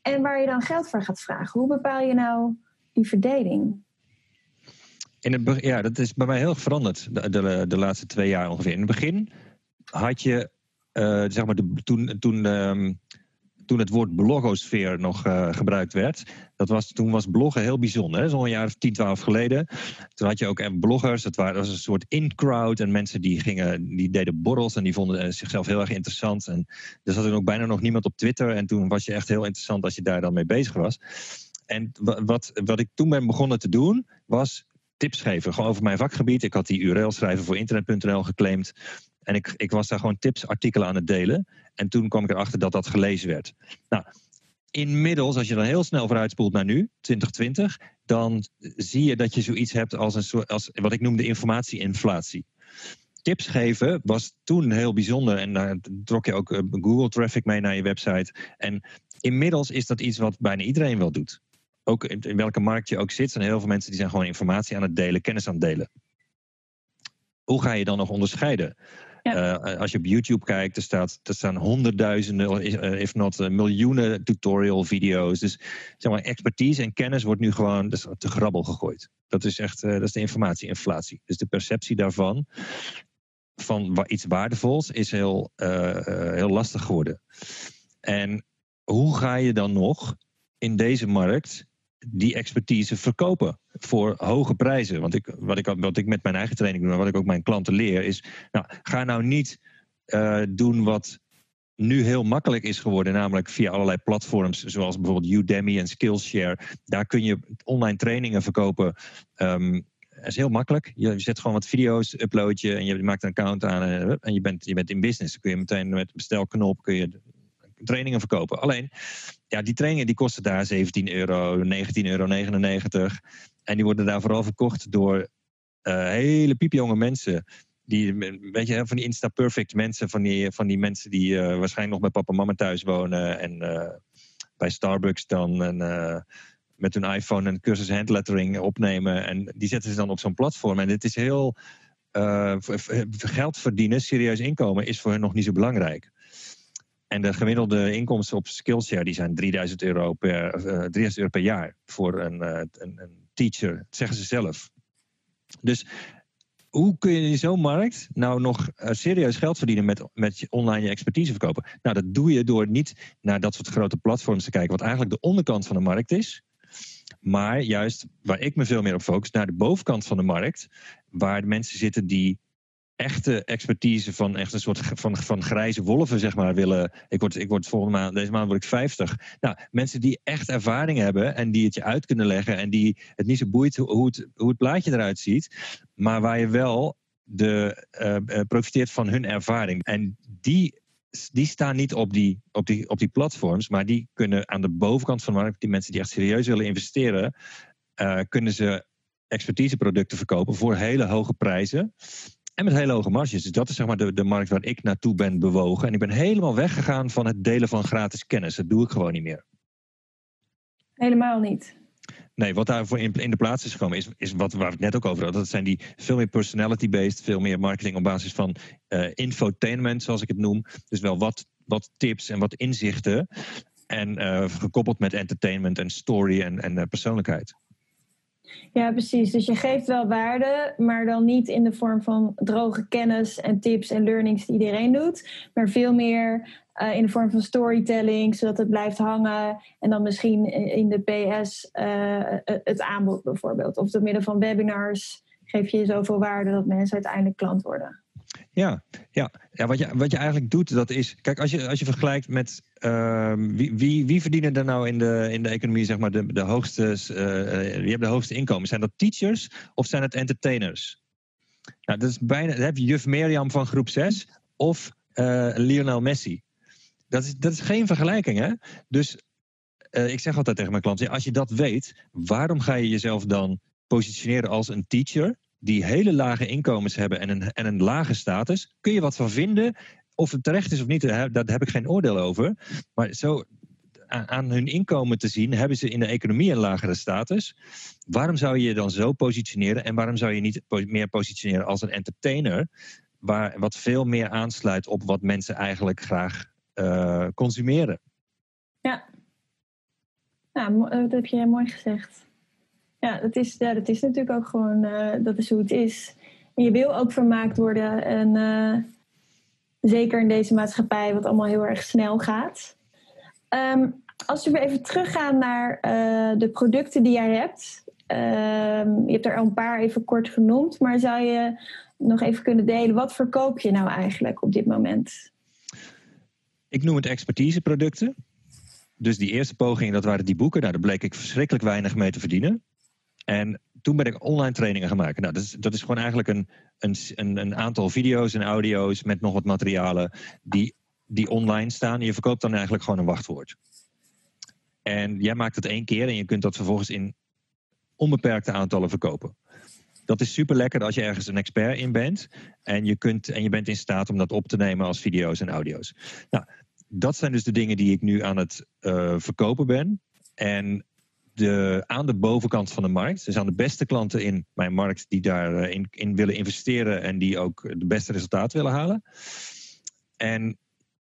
[0.02, 1.60] en waar je dan geld voor gaat vragen.
[1.60, 2.54] Hoe bepaal je nou
[2.94, 3.84] die verdeling?
[5.20, 8.50] In het, ja, dat is bij mij heel veranderd de, de, de laatste twee jaar
[8.50, 8.72] ongeveer.
[8.72, 9.32] In het begin
[9.86, 10.50] had je,
[10.94, 13.00] uh, zeg maar, de, toen, toen um,
[13.66, 16.24] toen het woord blogosfeer nog uh, gebruikt werd.
[16.56, 18.30] Dat was, toen was bloggen heel bijzonder.
[18.30, 19.68] Zo'n jaar of 10, 12 geleden.
[20.14, 21.24] Toen had je ook bloggers.
[21.24, 22.80] Dat, waren, dat was een soort in-crowd.
[22.80, 24.76] En mensen die, gingen, die deden borrels.
[24.76, 26.48] En die vonden eh, zichzelf heel erg interessant.
[26.48, 26.66] En
[27.04, 28.50] er zat ook bijna nog niemand op Twitter.
[28.50, 31.00] En toen was je echt heel interessant als je daar dan mee bezig was.
[31.66, 31.92] En
[32.26, 34.66] wat, wat ik toen ben begonnen te doen, was
[34.98, 35.54] tips geven.
[35.54, 36.44] Gewoon over mijn vakgebied.
[36.44, 38.74] Ik had die URL schrijven voor internet.nl geclaimd.
[39.26, 41.48] En ik, ik was daar gewoon tips, artikelen aan het delen.
[41.76, 43.54] En toen kwam ik erachter dat dat gelezen werd.
[43.90, 44.04] Nou,
[44.72, 48.44] inmiddels, als je dan heel snel vooruitspoelt naar nu, 2020, dan
[48.76, 52.46] zie je dat je zoiets hebt als een soort, als wat ik noemde informatieinflatie.
[53.22, 57.60] Tips geven was toen heel bijzonder en daar trok je ook eh, Google traffic mee
[57.60, 58.34] naar je website.
[58.58, 58.88] En
[59.20, 61.42] inmiddels is dat iets wat bijna iedereen wel doet.
[61.84, 64.76] Ook in welke markt je ook zit, zijn heel veel mensen die zijn gewoon informatie
[64.76, 65.90] aan het delen, kennis aan het delen.
[67.44, 68.76] Hoe ga je dan nog onderscheiden?
[69.34, 73.50] Eh, als je op YouTube kijkt, er, staat, er staan honderdduizenden, eh, if not uh,
[73.50, 75.40] miljoenen tutorial video's.
[75.40, 75.60] Dus
[75.98, 79.10] zeg maar, expertise en kennis wordt nu gewoon dus, te grabbel gegooid.
[79.28, 81.22] Dat is echt dat is de informatieinflatie.
[81.26, 82.46] Dus de perceptie daarvan,
[83.56, 87.22] van iets waardevols, is heel, heel lastig geworden.
[88.00, 88.46] En
[88.84, 90.16] hoe ga je dan nog
[90.58, 91.66] in deze markt
[92.06, 95.02] die expertise verkopen voor hoge prijzen.
[95.02, 97.26] Want ik, wat, ik, wat ik met mijn eigen training doe, en wat ik ook
[97.26, 99.60] mijn klanten leer, is: nou, ga nou niet
[100.06, 101.20] uh, doen wat
[101.76, 106.58] nu heel makkelijk is geworden, namelijk via allerlei platforms zoals bijvoorbeeld Udemy en Skillshare.
[106.86, 108.96] Daar kun je online trainingen verkopen.
[109.36, 110.92] Um, dat is heel makkelijk.
[110.96, 114.34] Je zet gewoon wat video's, upload je en je maakt een account aan en, en
[114.34, 115.32] je, bent, je bent in business.
[115.32, 117.20] Dan kun je meteen met bestelknop kun je
[117.84, 118.62] trainingen verkopen.
[118.62, 118.90] Alleen,
[119.48, 121.64] ja, die trainingen die kosten daar 17 euro, 19,99
[122.04, 122.28] euro.
[123.64, 125.28] En die worden daar vooral verkocht door
[125.84, 127.44] uh, hele piepjonge mensen.
[127.84, 128.14] Die,
[128.52, 132.00] weet je, van die Insta-perfect mensen, van die, van die mensen die uh, waarschijnlijk nog
[132.00, 133.40] bij papa en mama thuis wonen.
[133.40, 133.90] En uh,
[134.58, 135.58] bij Starbucks dan
[136.76, 139.26] met hun iPhone een cursus handlettering opnemen.
[139.26, 140.80] En die zetten ze dan op zo'n platform.
[140.80, 141.56] En het is heel.
[143.18, 146.12] geld verdienen, serieus inkomen, is voor hen nog niet zo belangrijk.
[147.16, 151.30] En de gemiddelde inkomsten op Skillshare die zijn 3000 euro per, uh, eh, 3000 euro
[151.30, 154.70] per jaar voor een, uh, een, een, teacher, dat zeggen ze zelf.
[155.62, 155.86] Dus
[156.70, 160.86] hoe kun je in zo'n markt nou nog uh, serieus geld verdienen met, met online
[160.86, 161.66] je expertise verkopen?
[161.82, 165.12] Nou, dat doe je door niet naar dat soort grote platforms te kijken, wat eigenlijk
[165.12, 166.44] de onderkant van de markt is.
[167.20, 170.68] Maar juist waar ik me veel meer op focus, naar de bovenkant van de markt,
[171.10, 172.40] waar de mensen zitten die
[172.96, 176.92] echte expertise van echt een soort van, van grijze wolven, zeg maar, willen.
[177.08, 179.38] Ik word, ik word volgende maand, deze maand word ik 50.
[179.40, 182.98] Nou, mensen die echt ervaring hebben en die het je uit kunnen leggen en die
[183.16, 185.56] het niet zo boeit hoe het, hoe het plaatje eruit ziet,
[185.94, 189.84] maar waar je wel de, uh, profiteert van hun ervaring.
[189.84, 190.84] En die
[191.32, 194.70] die staan niet op die, op, die, op die platforms, maar die kunnen aan de
[194.70, 197.36] bovenkant van de markt, die mensen die echt serieus willen investeren,
[198.02, 198.86] uh, kunnen ze
[199.28, 201.94] expertiseproducten verkopen voor hele hoge prijzen.
[202.56, 203.44] En met hele hoge marges.
[203.44, 205.88] Dus dat is zeg maar de, de markt waar ik naartoe ben bewogen.
[205.88, 208.56] En ik ben helemaal weggegaan van het delen van gratis kennis.
[208.56, 209.46] Dat doe ik gewoon niet meer.
[210.94, 211.78] Helemaal niet.
[212.36, 214.80] Nee, wat daarvoor in, in de plaats is gekomen, is, is wat waar we het
[214.80, 215.42] net ook over hadden.
[215.42, 218.56] Dat zijn die veel meer personality-based, veel meer marketing op basis van
[218.90, 220.64] uh, infotainment, zoals ik het noem.
[220.90, 223.28] Dus wel wat, wat tips en wat inzichten.
[223.88, 227.56] En uh, gekoppeld met entertainment en story en, en uh, persoonlijkheid.
[228.74, 229.32] Ja, precies.
[229.32, 233.60] Dus je geeft wel waarde, maar dan niet in de vorm van droge kennis en
[233.60, 236.48] tips en learnings die iedereen doet, maar veel meer
[236.82, 239.58] uh, in de vorm van storytelling, zodat het blijft hangen.
[239.80, 243.78] En dan misschien in de PS uh, eh, het aanbod bijvoorbeeld.
[243.78, 248.05] Of door middel van webinars geef je zoveel waarde dat mensen uiteindelijk klant worden.
[248.52, 249.32] Ja, ja.
[249.52, 251.16] wat, je, wat je eigenlijk doet, dat is.
[251.22, 252.62] Kijk, als je, als je vergelijkt met.
[252.80, 256.34] Uh, wie, wie, wie verdienen er nou in de, in de economie, zeg maar, de,
[256.34, 256.84] de hoogste.
[257.08, 258.68] Wie hebben de hoogste inkomen?
[258.68, 261.02] Zijn dat teachers of zijn het entertainers?
[261.82, 262.54] Nou, dat is bijna.
[262.54, 264.92] Dan heb je juf Mirjam van groep 6 of
[265.56, 266.42] Lionel Messi.
[267.08, 268.52] Dat is, dat is geen vergelijking, hè?
[268.88, 269.18] Dus
[269.90, 273.60] ik zeg altijd tegen mijn klanten: als je dat weet, waarom ga je jezelf dan
[273.88, 278.76] positioneren als een teacher die hele lage inkomens hebben en een, en een lage status?
[278.82, 279.76] Kun je wat van vinden?
[280.16, 282.56] Of het terecht is of niet, daar heb ik geen oordeel over.
[282.94, 283.44] Maar zo
[284.08, 287.58] aan hun inkomen te zien, hebben ze in de economie een lagere status.
[288.08, 291.82] Waarom zou je je dan zo positioneren en waarom zou je niet meer positioneren als
[291.82, 292.68] een entertainer,
[293.20, 298.00] waar, wat veel meer aansluit op wat mensen eigenlijk graag uh, consumeren.
[298.82, 299.04] Ja.
[300.54, 302.26] Nou, dat heb je mooi gezegd.
[303.06, 306.16] Ja, dat is, ja, dat is natuurlijk ook gewoon, uh, dat is hoe het is.
[306.56, 308.04] Je wil ook vermaakt worden.
[308.06, 308.78] En uh,
[309.82, 312.78] zeker in deze maatschappij, wat allemaal heel erg snel gaat.
[313.50, 315.80] Um, als we even teruggaan naar
[316.38, 317.84] de producten die jij hebt.
[318.08, 320.80] Um, je hebt er al een paar even kort genoemd.
[320.80, 321.60] Maar zou je
[321.98, 325.32] nog even kunnen delen, wat verkoop je nou eigenlijk op dit moment?
[326.68, 328.16] Ik noem het expertiseproducten.
[328.98, 330.62] Dus die eerste poging, dat waren die boeken.
[330.62, 332.64] Nou, daar bleek ik verschrikkelijk weinig mee te verdienen.
[333.26, 335.22] En toen ben ik online trainingen gaan maken.
[335.22, 336.48] Nou, dat is, dat is gewoon eigenlijk een,
[336.80, 342.02] een, een aantal video's en audio's met nog wat materialen die, die online staan.
[342.02, 343.56] Je verkoopt dan eigenlijk gewoon een wachtwoord.
[344.82, 347.16] En jij maakt het één keer en je kunt dat vervolgens in
[347.96, 349.36] onbeperkte aantallen verkopen.
[350.06, 352.28] Dat is super lekker als je ergens een expert in bent.
[352.64, 355.40] En je, kunt, en je bent in staat om dat op te nemen als video's
[355.40, 355.94] en audio's.
[356.30, 356.46] Nou,
[356.88, 360.02] dat zijn dus de dingen die ik nu aan het uh, verkopen ben.
[360.34, 360.86] En
[361.36, 365.06] de, aan de bovenkant van de markt, dus aan de beste klanten in mijn markt
[365.08, 369.04] die daarin eh, in, willen investeren en die ook de beste resultaten willen halen.
[370.18, 370.58] En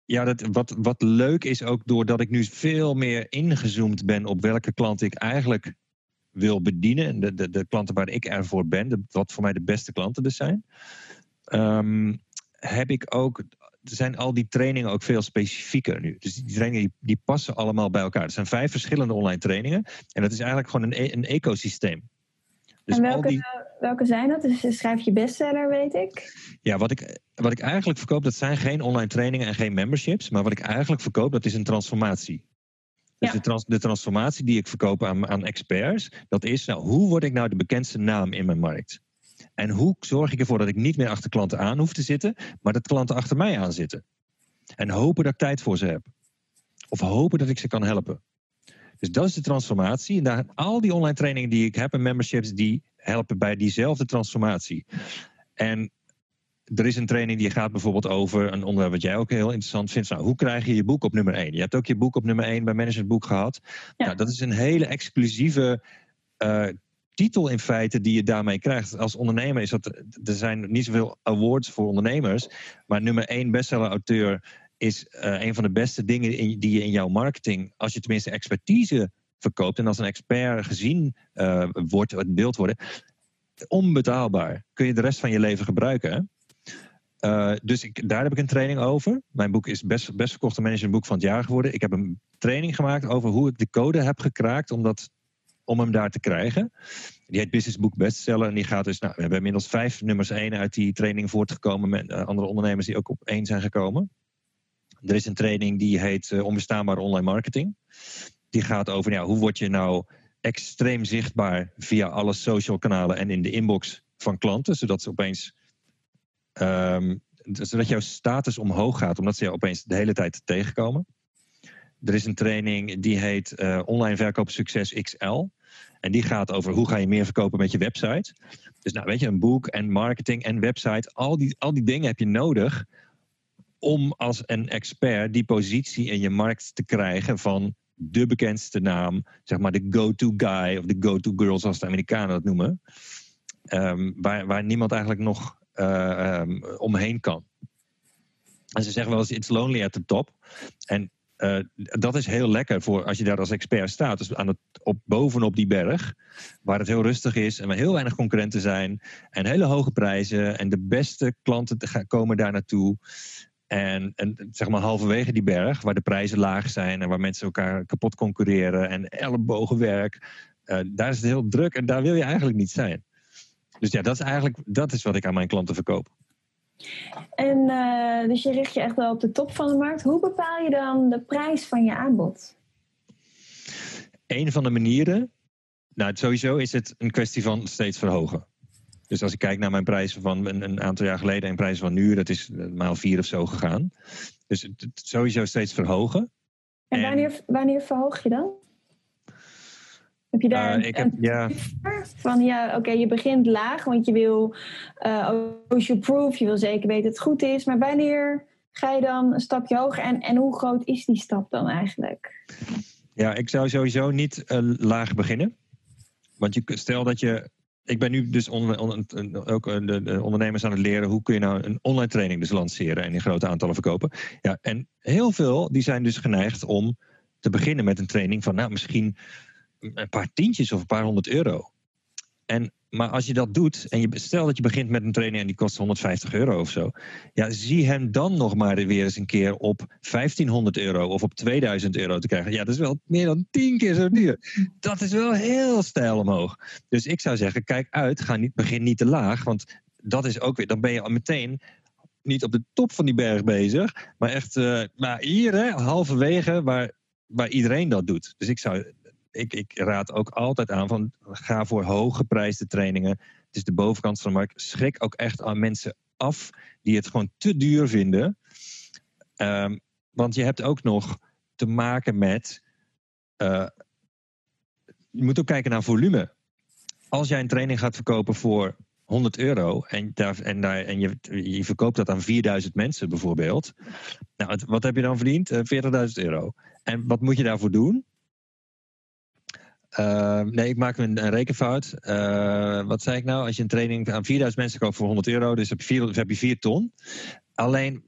[0.05, 4.41] ja, dat, wat, wat leuk is ook doordat ik nu veel meer ingezoomd ben op
[4.41, 5.73] welke klanten ik eigenlijk
[6.29, 7.19] wil bedienen.
[7.19, 10.35] De, de, de klanten waar ik ervoor ben, wat voor mij de beste klanten dus
[10.35, 10.65] zijn.
[11.53, 13.43] Um, heb ik ook
[13.83, 16.15] zijn al die trainingen ook veel specifieker nu.
[16.19, 18.23] Dus die trainingen die, die, passen allemaal bij elkaar.
[18.23, 19.85] Er zijn vijf verschillende online trainingen.
[20.11, 22.09] En dat is eigenlijk gewoon een, e-, een ecosysteem.
[22.85, 23.43] Dus en welke, die...
[23.79, 24.41] welke zijn dat?
[24.41, 26.33] Dus schrijf je bestseller, weet ik.
[26.61, 30.29] Ja, wat ik, wat ik eigenlijk verkoop, dat zijn geen online trainingen en geen memberships.
[30.29, 32.45] Maar wat ik eigenlijk verkoop, dat is een transformatie.
[33.17, 37.09] Dus de, trans, de, transformatie die ik verkoop aan, aan experts, dat is nou, hoe
[37.09, 39.01] word ik nou de bekendste naam in mijn markt?
[39.53, 42.35] En hoe zorg ik ervoor dat ik niet meer achter klanten aan hoef te zitten,
[42.61, 44.05] maar dat klanten achter mij aan zitten?
[44.75, 46.01] En hopen dat ik tijd voor ze heb.
[46.89, 48.21] Of hopen dat ik ze kan helpen.
[48.97, 50.17] Dus dat is de transformatie.
[50.17, 54.05] En daar, al die online trainingen die ik heb en memberships, die helpen bij diezelfde
[54.05, 54.85] transformatie.
[55.53, 55.91] En
[56.63, 59.91] er is een training die gaat bijvoorbeeld over een onderwerp wat jij ook heel interessant
[59.91, 60.09] vindt.
[60.09, 61.53] Nou, hoe krijg je je boek op nummer 1?
[61.53, 63.59] Je hebt ook je boek op nummer 1 bij Management Boek gehad.
[63.97, 64.05] Ja.
[64.05, 65.83] Nou, dat is een hele exclusieve
[66.43, 66.67] uh,
[67.13, 68.97] titel in feite die je daarmee krijgt.
[68.97, 69.85] Als ondernemer is dat.
[70.23, 72.47] Er zijn niet zoveel awards voor ondernemers.
[72.85, 74.43] Maar nummer 1 bestseller-auteur
[74.77, 77.73] is uh, een van de beste dingen in, die je in jouw marketing.
[77.77, 82.75] Als je tenminste expertise verkoopt en als een expert gezien uh, wordt, het beeld worden.
[83.67, 84.65] Onbetaalbaar.
[84.73, 86.11] Kun je de rest van je leven gebruiken.
[86.11, 86.19] Hè?
[87.25, 89.21] Uh, dus ik, daar heb ik een training over.
[89.31, 91.73] Mijn boek is best, best verkochte managementboek van het jaar geworden.
[91.73, 95.09] Ik heb een training gemaakt over hoe ik de code heb gekraakt om dat
[95.65, 96.71] om hem daar te krijgen.
[97.27, 98.47] Die heet Business Book Bestseller.
[98.47, 101.89] En die gaat dus, nou, we hebben inmiddels vijf nummers één uit die training voortgekomen
[101.89, 104.11] met uh, andere ondernemers die ook op één zijn gekomen.
[105.01, 107.75] Er is een training die heet uh, Onbestaanbare Online Marketing.
[108.49, 110.05] Die gaat over ja, hoe word je nou
[110.41, 115.55] extreem zichtbaar via alle social kanalen en in de inbox van klanten, zodat ze opeens
[116.61, 117.21] um,
[117.51, 121.05] zodat jouw status omhoog gaat, omdat ze jou opeens de hele tijd tegenkomen.
[122.03, 125.45] Er is een training die heet uh, Online Verkoop Succes XL.
[125.99, 128.33] En die gaat over hoe ga je meer verkopen met je website.
[128.79, 132.07] Dus nou weet je, een boek en marketing en website, al die, al die dingen
[132.07, 132.85] heb je nodig
[133.79, 139.23] om als een expert die positie in je markt te krijgen van de bekendste naam,
[139.43, 142.81] zeg maar de go-to guy of de go-to girl, zoals de Amerikanen dat noemen.
[143.73, 147.45] Um, waar, waar niemand eigenlijk nog uh, um, omheen kan.
[148.73, 150.31] En ze zeggen wel eens, it's lonely at the top.
[150.85, 151.11] En
[151.43, 154.17] uh, dat is heel lekker voor als je daar als expert staat.
[154.17, 156.13] Dus aan het, op, bovenop die berg,
[156.61, 159.01] waar het heel rustig is en waar heel weinig concurrenten zijn.
[159.29, 160.57] En hele hoge prijzen.
[160.57, 162.97] En de beste klanten te, komen daar naartoe.
[163.67, 167.45] En, en zeg maar halverwege die berg, waar de prijzen laag zijn en waar mensen
[167.45, 170.27] elkaar kapot concurreren en ellebogenwerk,
[170.65, 173.03] uh, daar is het heel druk en daar wil je eigenlijk niet zijn.
[173.79, 176.09] Dus ja, dat is eigenlijk dat is wat ik aan mijn klanten verkoop.
[177.35, 180.01] En uh, dus je richt je echt wel op de top van de markt.
[180.01, 182.55] Hoe bepaal je dan de prijs van je aanbod?
[184.27, 185.31] Een van de manieren,
[185.93, 188.45] nou sowieso is het een kwestie van steeds verhogen.
[189.07, 191.85] Dus als ik kijk naar mijn prijzen van een, een aantal jaar geleden en prijzen
[191.85, 193.91] van nu, dat is maal vier of zo gegaan.
[194.47, 196.31] Dus het, sowieso steeds verhogen.
[196.87, 198.51] En wanneer, en, wanneer verhoog je dan?
[200.33, 201.49] Heb je daar uh, ik heb, ja.
[202.15, 204.55] van ja, oké, okay, je begint laag, want je wil
[205.05, 205.33] uh,
[205.67, 207.65] ocean proof, je wil zeker weten dat het goed is.
[207.65, 211.49] Maar wanneer ga je dan een stapje hoger en, en hoe groot is die stap
[211.49, 212.45] dan eigenlijk?
[213.13, 215.55] Ja, ik zou sowieso niet uh, laag beginnen.
[216.37, 217.49] Want je, stel dat je.
[217.83, 221.21] Ik ben nu dus on, on, on, ook de, de, ondernemers aan het leren hoe
[221.21, 224.09] kun je nou een online training dus lanceren en in grote aantallen verkopen.
[224.41, 226.97] Ja, en heel veel die zijn dus geneigd om
[227.39, 229.15] te beginnen met een training van nou misschien
[229.93, 231.71] een paar tientjes of een paar honderd euro.
[232.45, 235.41] En, maar als je dat doet, en je, stel dat je begint met een training
[235.41, 236.91] en die kost 150 euro of zo.
[237.33, 241.33] Ja, zie hem dan nog maar weer eens een keer op 1500 euro of op
[241.33, 242.51] 2000 euro te krijgen.
[242.51, 244.67] Ja, dat is wel meer dan tien keer zo duur.
[244.79, 246.57] Dat is wel heel stijl omhoog.
[246.89, 249.43] Dus ik zou zeggen, kijk uit, ga niet, begin niet te laag.
[249.43, 251.61] Want dat is ook weer, dan ben je al meteen
[252.21, 254.13] niet op de top van die berg bezig.
[254.17, 256.91] Maar echt, uh, maar hier, hè, halverwege, waar,
[257.25, 258.33] waar iedereen dat doet.
[258.37, 258.93] Dus ik zou
[259.33, 263.09] ik, ik raad ook altijd aan van ga voor hooggeprijsde trainingen.
[263.47, 264.61] Het is de bovenkant van de markt.
[264.61, 266.49] Schrik ook echt aan mensen af
[266.81, 268.37] die het gewoon te duur vinden.
[269.37, 271.17] Um, want je hebt ook nog
[271.55, 272.63] te maken met.
[273.37, 273.67] Uh,
[275.09, 276.33] je moet ook kijken naar volume.
[277.09, 281.17] Als jij een training gaat verkopen voor 100 euro en, daar, en, daar, en je,
[281.51, 283.73] je verkoopt dat aan 4000 mensen bijvoorbeeld.
[284.37, 285.51] Nou, wat heb je dan verdiend?
[285.51, 286.53] Uh, eh, 40.000 euro.
[286.83, 288.05] En wat moet je daarvoor doen?
[289.99, 291.93] Uh, nee, ik maak een, een rekenfout.
[292.01, 293.45] Uh, wat zei ik nou?
[293.45, 296.15] Als je een training aan 4000 mensen koopt voor 100 euro, dus heb je 4,
[296.15, 296.93] heb je 4 ton.
[297.53, 298.03] Alleen,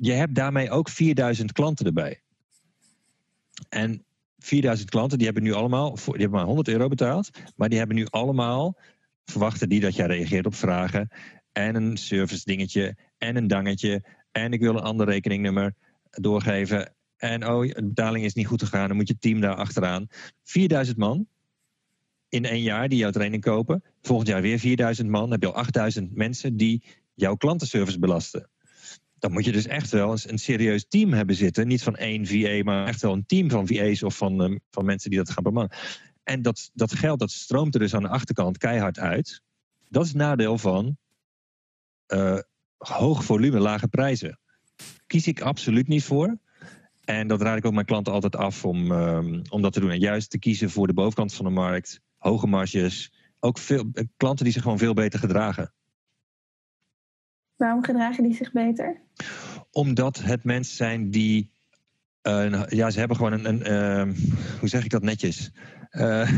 [0.00, 2.20] je hebt daarmee ook 4000 klanten erbij.
[3.68, 4.04] En
[4.38, 7.96] 4000 klanten, die hebben nu allemaal, die hebben maar 100 euro betaald, maar die hebben
[7.96, 8.78] nu allemaal,
[9.24, 11.08] verwachten die dat jij reageert op vragen
[11.52, 15.74] en een service dingetje en een dangetje en ik wil een ander rekeningnummer
[16.10, 20.06] doorgeven en oh, de betaling is niet goed gegaan, dan moet je team daar achteraan.
[20.42, 21.26] 4000 man
[22.28, 23.82] in één jaar die jouw training kopen.
[24.02, 25.20] Volgend jaar weer 4000 man.
[25.20, 28.48] Dan heb je al 8000 mensen die jouw klantenservice belasten.
[29.18, 31.66] Dan moet je dus echt wel een serieus team hebben zitten.
[31.66, 34.84] Niet van één VA, maar echt wel een team van VA's of van, um, van
[34.84, 35.76] mensen die dat gaan bemannen.
[36.22, 39.42] En dat, dat geld dat stroomt er dus aan de achterkant keihard uit.
[39.88, 40.96] Dat is het nadeel van
[42.08, 42.38] uh,
[42.76, 44.38] hoog volume, lage prijzen.
[45.06, 46.38] Kies ik absoluut niet voor.
[47.10, 49.90] En dat raad ik ook mijn klanten altijd af om, um, om dat te doen.
[49.90, 53.12] En juist te kiezen voor de bovenkant van de markt, hoge marges.
[53.40, 55.72] Ook veel, eh, klanten die zich gewoon veel beter gedragen.
[57.56, 59.00] Waarom gedragen die zich beter?
[59.70, 61.50] Omdat het mensen zijn die.
[62.22, 63.48] Uh, ja, ze hebben gewoon een.
[63.48, 64.16] een uh,
[64.58, 65.50] hoe zeg ik dat netjes?
[65.90, 66.30] Uh,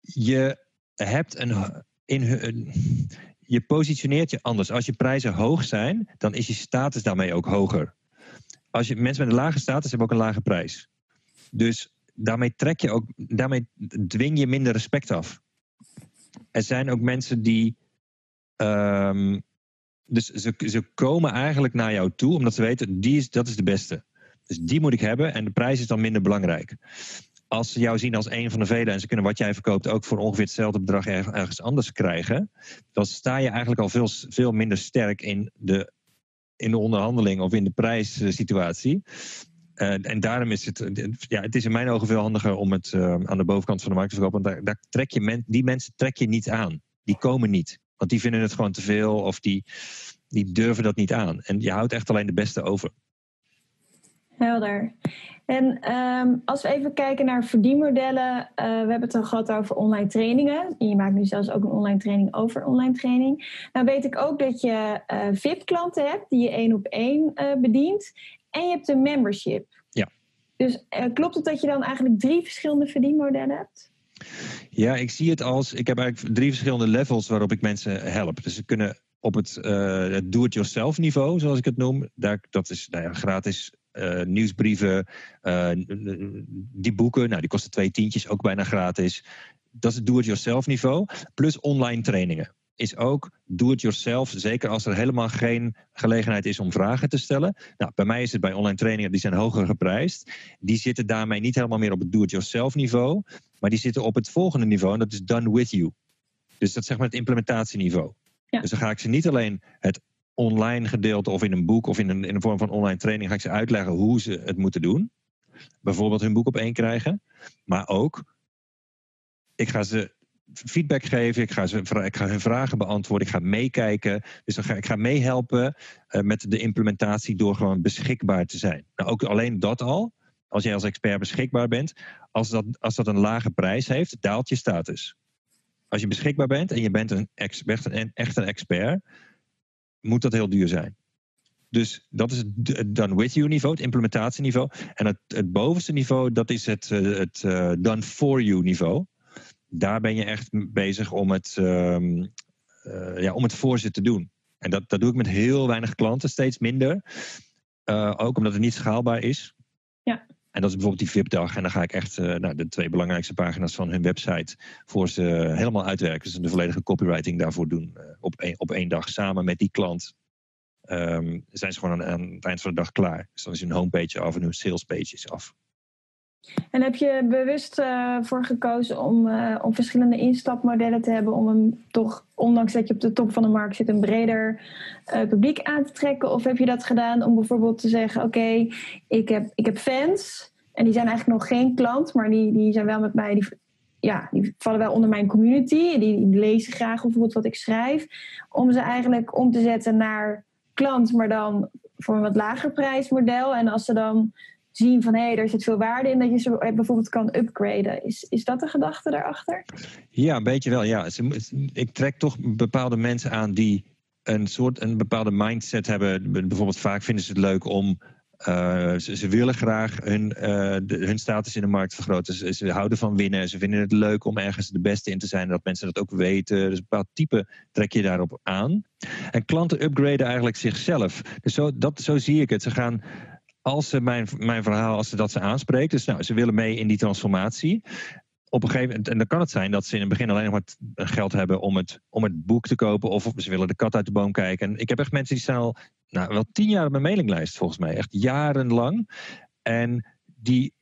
[0.00, 1.82] je hebt een.
[2.04, 2.72] In, een,
[3.40, 4.70] je positioneert je anders.
[4.70, 7.94] Als je prijzen hoog zijn, dan is je status daarmee ook hoger
[8.76, 10.88] als je mensen met een lage status hebben ook een lage prijs.
[11.50, 13.66] Dus daarmee trek je ook, daarmee
[14.06, 15.40] dwing je minder respect af.
[16.50, 17.76] Er zijn ook mensen die.
[18.56, 19.42] Um,
[20.06, 23.56] dus ze, ze komen eigenlijk naar jou toe omdat ze weten, die is, dat is
[23.56, 24.04] de beste.
[24.44, 26.76] Dus die moet ik hebben en de prijs is dan minder belangrijk.
[27.48, 29.88] als ze jou zien als een van de velen en ze kunnen wat jij verkoopt
[29.88, 32.50] ook voor ongeveer hetzelfde bedrag ergens anders krijgen,
[32.92, 35.92] dan sta je eigenlijk al veel, veel minder sterk in de,
[36.56, 39.02] in de onderhandeling of in de prijssituatie.
[39.74, 40.78] Uh, en daarom is het,
[41.28, 43.90] ja, het is in mijn ogen veel handiger om het uh, aan de bovenkant van
[43.90, 44.42] de markt te verkopen.
[44.42, 46.82] Want daar, daar trek je die mensen trek je niet aan.
[47.04, 47.78] Die komen niet.
[47.96, 49.64] Want die vinden het gewoon te veel of die,
[50.28, 51.40] die durven dat niet aan.
[51.40, 52.90] En je houdt echt alleen de beste over.
[54.36, 54.94] Helder.
[55.46, 59.76] En um, als we even kijken naar verdienmodellen, uh, we hebben het al gehad over
[59.76, 60.74] online trainingen.
[60.78, 63.66] Je maakt nu zelfs ook een online training over online training.
[63.72, 67.54] Nou weet ik ook dat je uh, VIP-klanten hebt die je één op één uh,
[67.60, 68.12] bedient.
[68.50, 69.66] En je hebt een membership.
[69.90, 70.08] Ja.
[70.56, 73.90] Dus klopt het dat je dan eigenlijk drie verschillende verdienmodellen hebt?
[74.70, 75.72] Ja, ik zie het als.
[75.72, 78.42] Ik heb eigenlijk drie verschillende levels waarop ik mensen help.
[78.42, 79.54] Dus ze kunnen op het,
[80.10, 82.08] het do-it-yourself niveau, zoals ik het noem.
[82.14, 85.06] Daar, dat is nou ja, gratis uh, nieuwsbrieven,
[85.42, 85.70] uh,
[86.72, 89.24] die boeken, nou, die kosten twee tientjes, ook bijna gratis.
[89.70, 91.06] Dat is het do-it-yourself niveau.
[91.34, 94.32] Plus online trainingen is ook do-it-yourself.
[94.36, 97.56] Zeker als er helemaal geen gelegenheid is om vragen te stellen.
[97.76, 100.30] Nou, bij mij is het bij online trainingen, die zijn hoger geprijsd.
[100.58, 103.22] Die zitten daarmee niet helemaal meer op het do-it-yourself niveau.
[103.58, 105.92] Maar die zitten op het volgende niveau en dat is done with you.
[106.58, 108.12] Dus dat is zeg maar het implementatieniveau.
[108.48, 108.60] Ja.
[108.60, 110.00] Dus dan ga ik ze niet alleen het
[110.36, 113.28] online gedeelte of in een boek of in een, in een vorm van online training
[113.28, 115.10] ga ik ze uitleggen hoe ze het moeten doen.
[115.80, 117.22] Bijvoorbeeld hun boek op één krijgen.
[117.64, 118.34] Maar ook,
[119.54, 120.14] ik ga ze
[120.52, 124.22] feedback geven, ik ga, ze, ik ga hun vragen beantwoorden, ik ga meekijken.
[124.44, 125.74] Dus ga, ik ga meehelpen
[126.10, 128.86] uh, met de implementatie door gewoon beschikbaar te zijn.
[128.96, 130.12] Nou, ook alleen dat al,
[130.48, 131.92] als jij als expert beschikbaar bent,
[132.30, 135.16] als dat, als dat een lage prijs heeft, daalt je status.
[135.88, 139.00] Als je beschikbaar bent en je bent een, een, echt een expert,
[140.06, 140.96] moet dat heel duur zijn.
[141.68, 144.70] Dus dat is het done with you niveau, het implementatieniveau.
[144.94, 149.04] En het, het bovenste niveau, dat is het, eh, het uh, done for you niveau.
[149.66, 152.32] Daar ben je echt bezig om het, um,
[152.84, 154.30] uh, ja, om het voor ze te doen.
[154.58, 157.02] En dat, dat doe ik met heel weinig klanten, steeds minder.
[158.16, 159.54] Ook omdat het niet schaalbaar is.
[160.02, 160.26] Ja.
[160.56, 161.56] En dat is bijvoorbeeld die VIP-dag.
[161.56, 165.22] En dan ga ik echt uh, de twee belangrijkste pagina's van hun website voor ze
[165.56, 166.30] helemaal uitwerken.
[166.30, 169.70] Dus de volledige copywriting daarvoor doen uh, op, een, op één dag samen met die
[169.70, 170.14] klant.
[170.88, 173.28] Um, zijn ze gewoon aan, aan, het eind van de dag klaar.
[173.32, 175.54] Dus dan is hun homepage af en hun salespage is af.
[176.70, 181.48] En heb je bewust uh, voor gekozen om, uh, om verschillende instapmodellen te hebben om
[181.48, 184.60] hem toch, ondanks dat je op de top van de markt zit, een breder
[185.14, 186.32] uh, publiek aan te trekken?
[186.32, 188.66] Of heb je dat gedaan om bijvoorbeeld te zeggen: Oké,
[189.08, 192.72] ik, heb, ik heb fans en die zijn eigenlijk nog geen klant, maar die, die
[192.72, 193.48] zijn wel met mij, die,
[194.00, 198.06] ja, die vallen wel onder mijn community, die, die lezen graag bijvoorbeeld wat ik schrijf,
[198.48, 203.54] om ze eigenlijk om te zetten naar klant, maar dan voor een wat lager prijsmodel.
[203.54, 204.32] En als ze dan
[204.76, 208.04] zien van hé, hey, er zit veel waarde in dat je ze bijvoorbeeld kan upgraden.
[208.04, 209.64] Is, is dat de gedachte daarachter?
[210.10, 210.82] Ja, een beetje wel.
[210.82, 211.06] Ja.
[211.72, 213.84] Ik trek toch bepaalde mensen aan die
[214.22, 216.32] een soort een bepaalde mindset hebben.
[216.32, 217.98] Bijvoorbeeld vaak vinden ze het leuk om.
[218.48, 222.34] Uh, ze, ze, willen graag hun, de, hun status in de markt vergroten.
[222.34, 223.48] Ze, ze, houden van winnen.
[223.48, 225.48] Ze vinden het leuk om ergens de beste in te zijn.
[225.48, 226.56] Dat mensen dat ook weten.
[226.56, 228.82] Dus een bepaald type trek je daarop aan.
[229.30, 231.22] En klanten upgraden eigenlijk zichzelf.
[231.40, 232.62] Dus zo, dat, zo zie ik het.
[232.62, 233.02] Ze gaan
[233.66, 235.90] als ze mijn, mijn verhaal, als ze dat ze aanspreekt.
[235.90, 237.82] Dus nou, ze willen mee in die transformatie.
[238.48, 240.44] Op een gegeven moment, en dan kan het zijn dat ze in het begin alleen
[240.44, 243.10] nog maar geld hebben om het, om het boek te kopen.
[243.10, 244.68] Of ze willen de kat uit de boom kijken.
[244.68, 245.76] En ik heb echt mensen die staan al
[246.08, 247.96] nou, wel tien jaar op mijn mailinglijst volgens mij.
[247.96, 249.10] Echt jarenlang.
[249.62, 250.74] En die,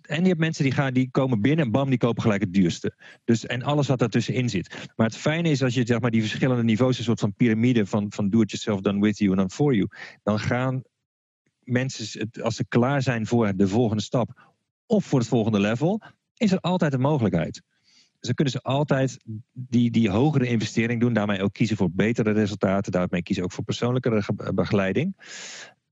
[0.00, 2.52] en je hebt mensen die, gaan, die komen binnen en bam, die kopen gelijk het
[2.52, 2.96] duurste.
[3.24, 4.90] Dus, en alles wat daartussenin zit.
[4.96, 7.86] Maar het fijne is als je zeg maar, die verschillende niveaus, een soort van piramide
[7.86, 9.88] van, van do it yourself, done with you en dan for you.
[10.22, 10.82] Dan gaan
[11.64, 14.52] mensen, als ze klaar zijn voor de volgende stap
[14.86, 16.00] of voor het volgende level,
[16.36, 17.62] is er altijd een mogelijkheid.
[18.24, 19.18] Dus dan kunnen ze altijd
[19.52, 23.64] die, die hogere investering doen, daarmee ook kiezen voor betere resultaten, daarmee kiezen ook voor
[23.64, 24.24] persoonlijkere
[24.54, 25.16] begeleiding.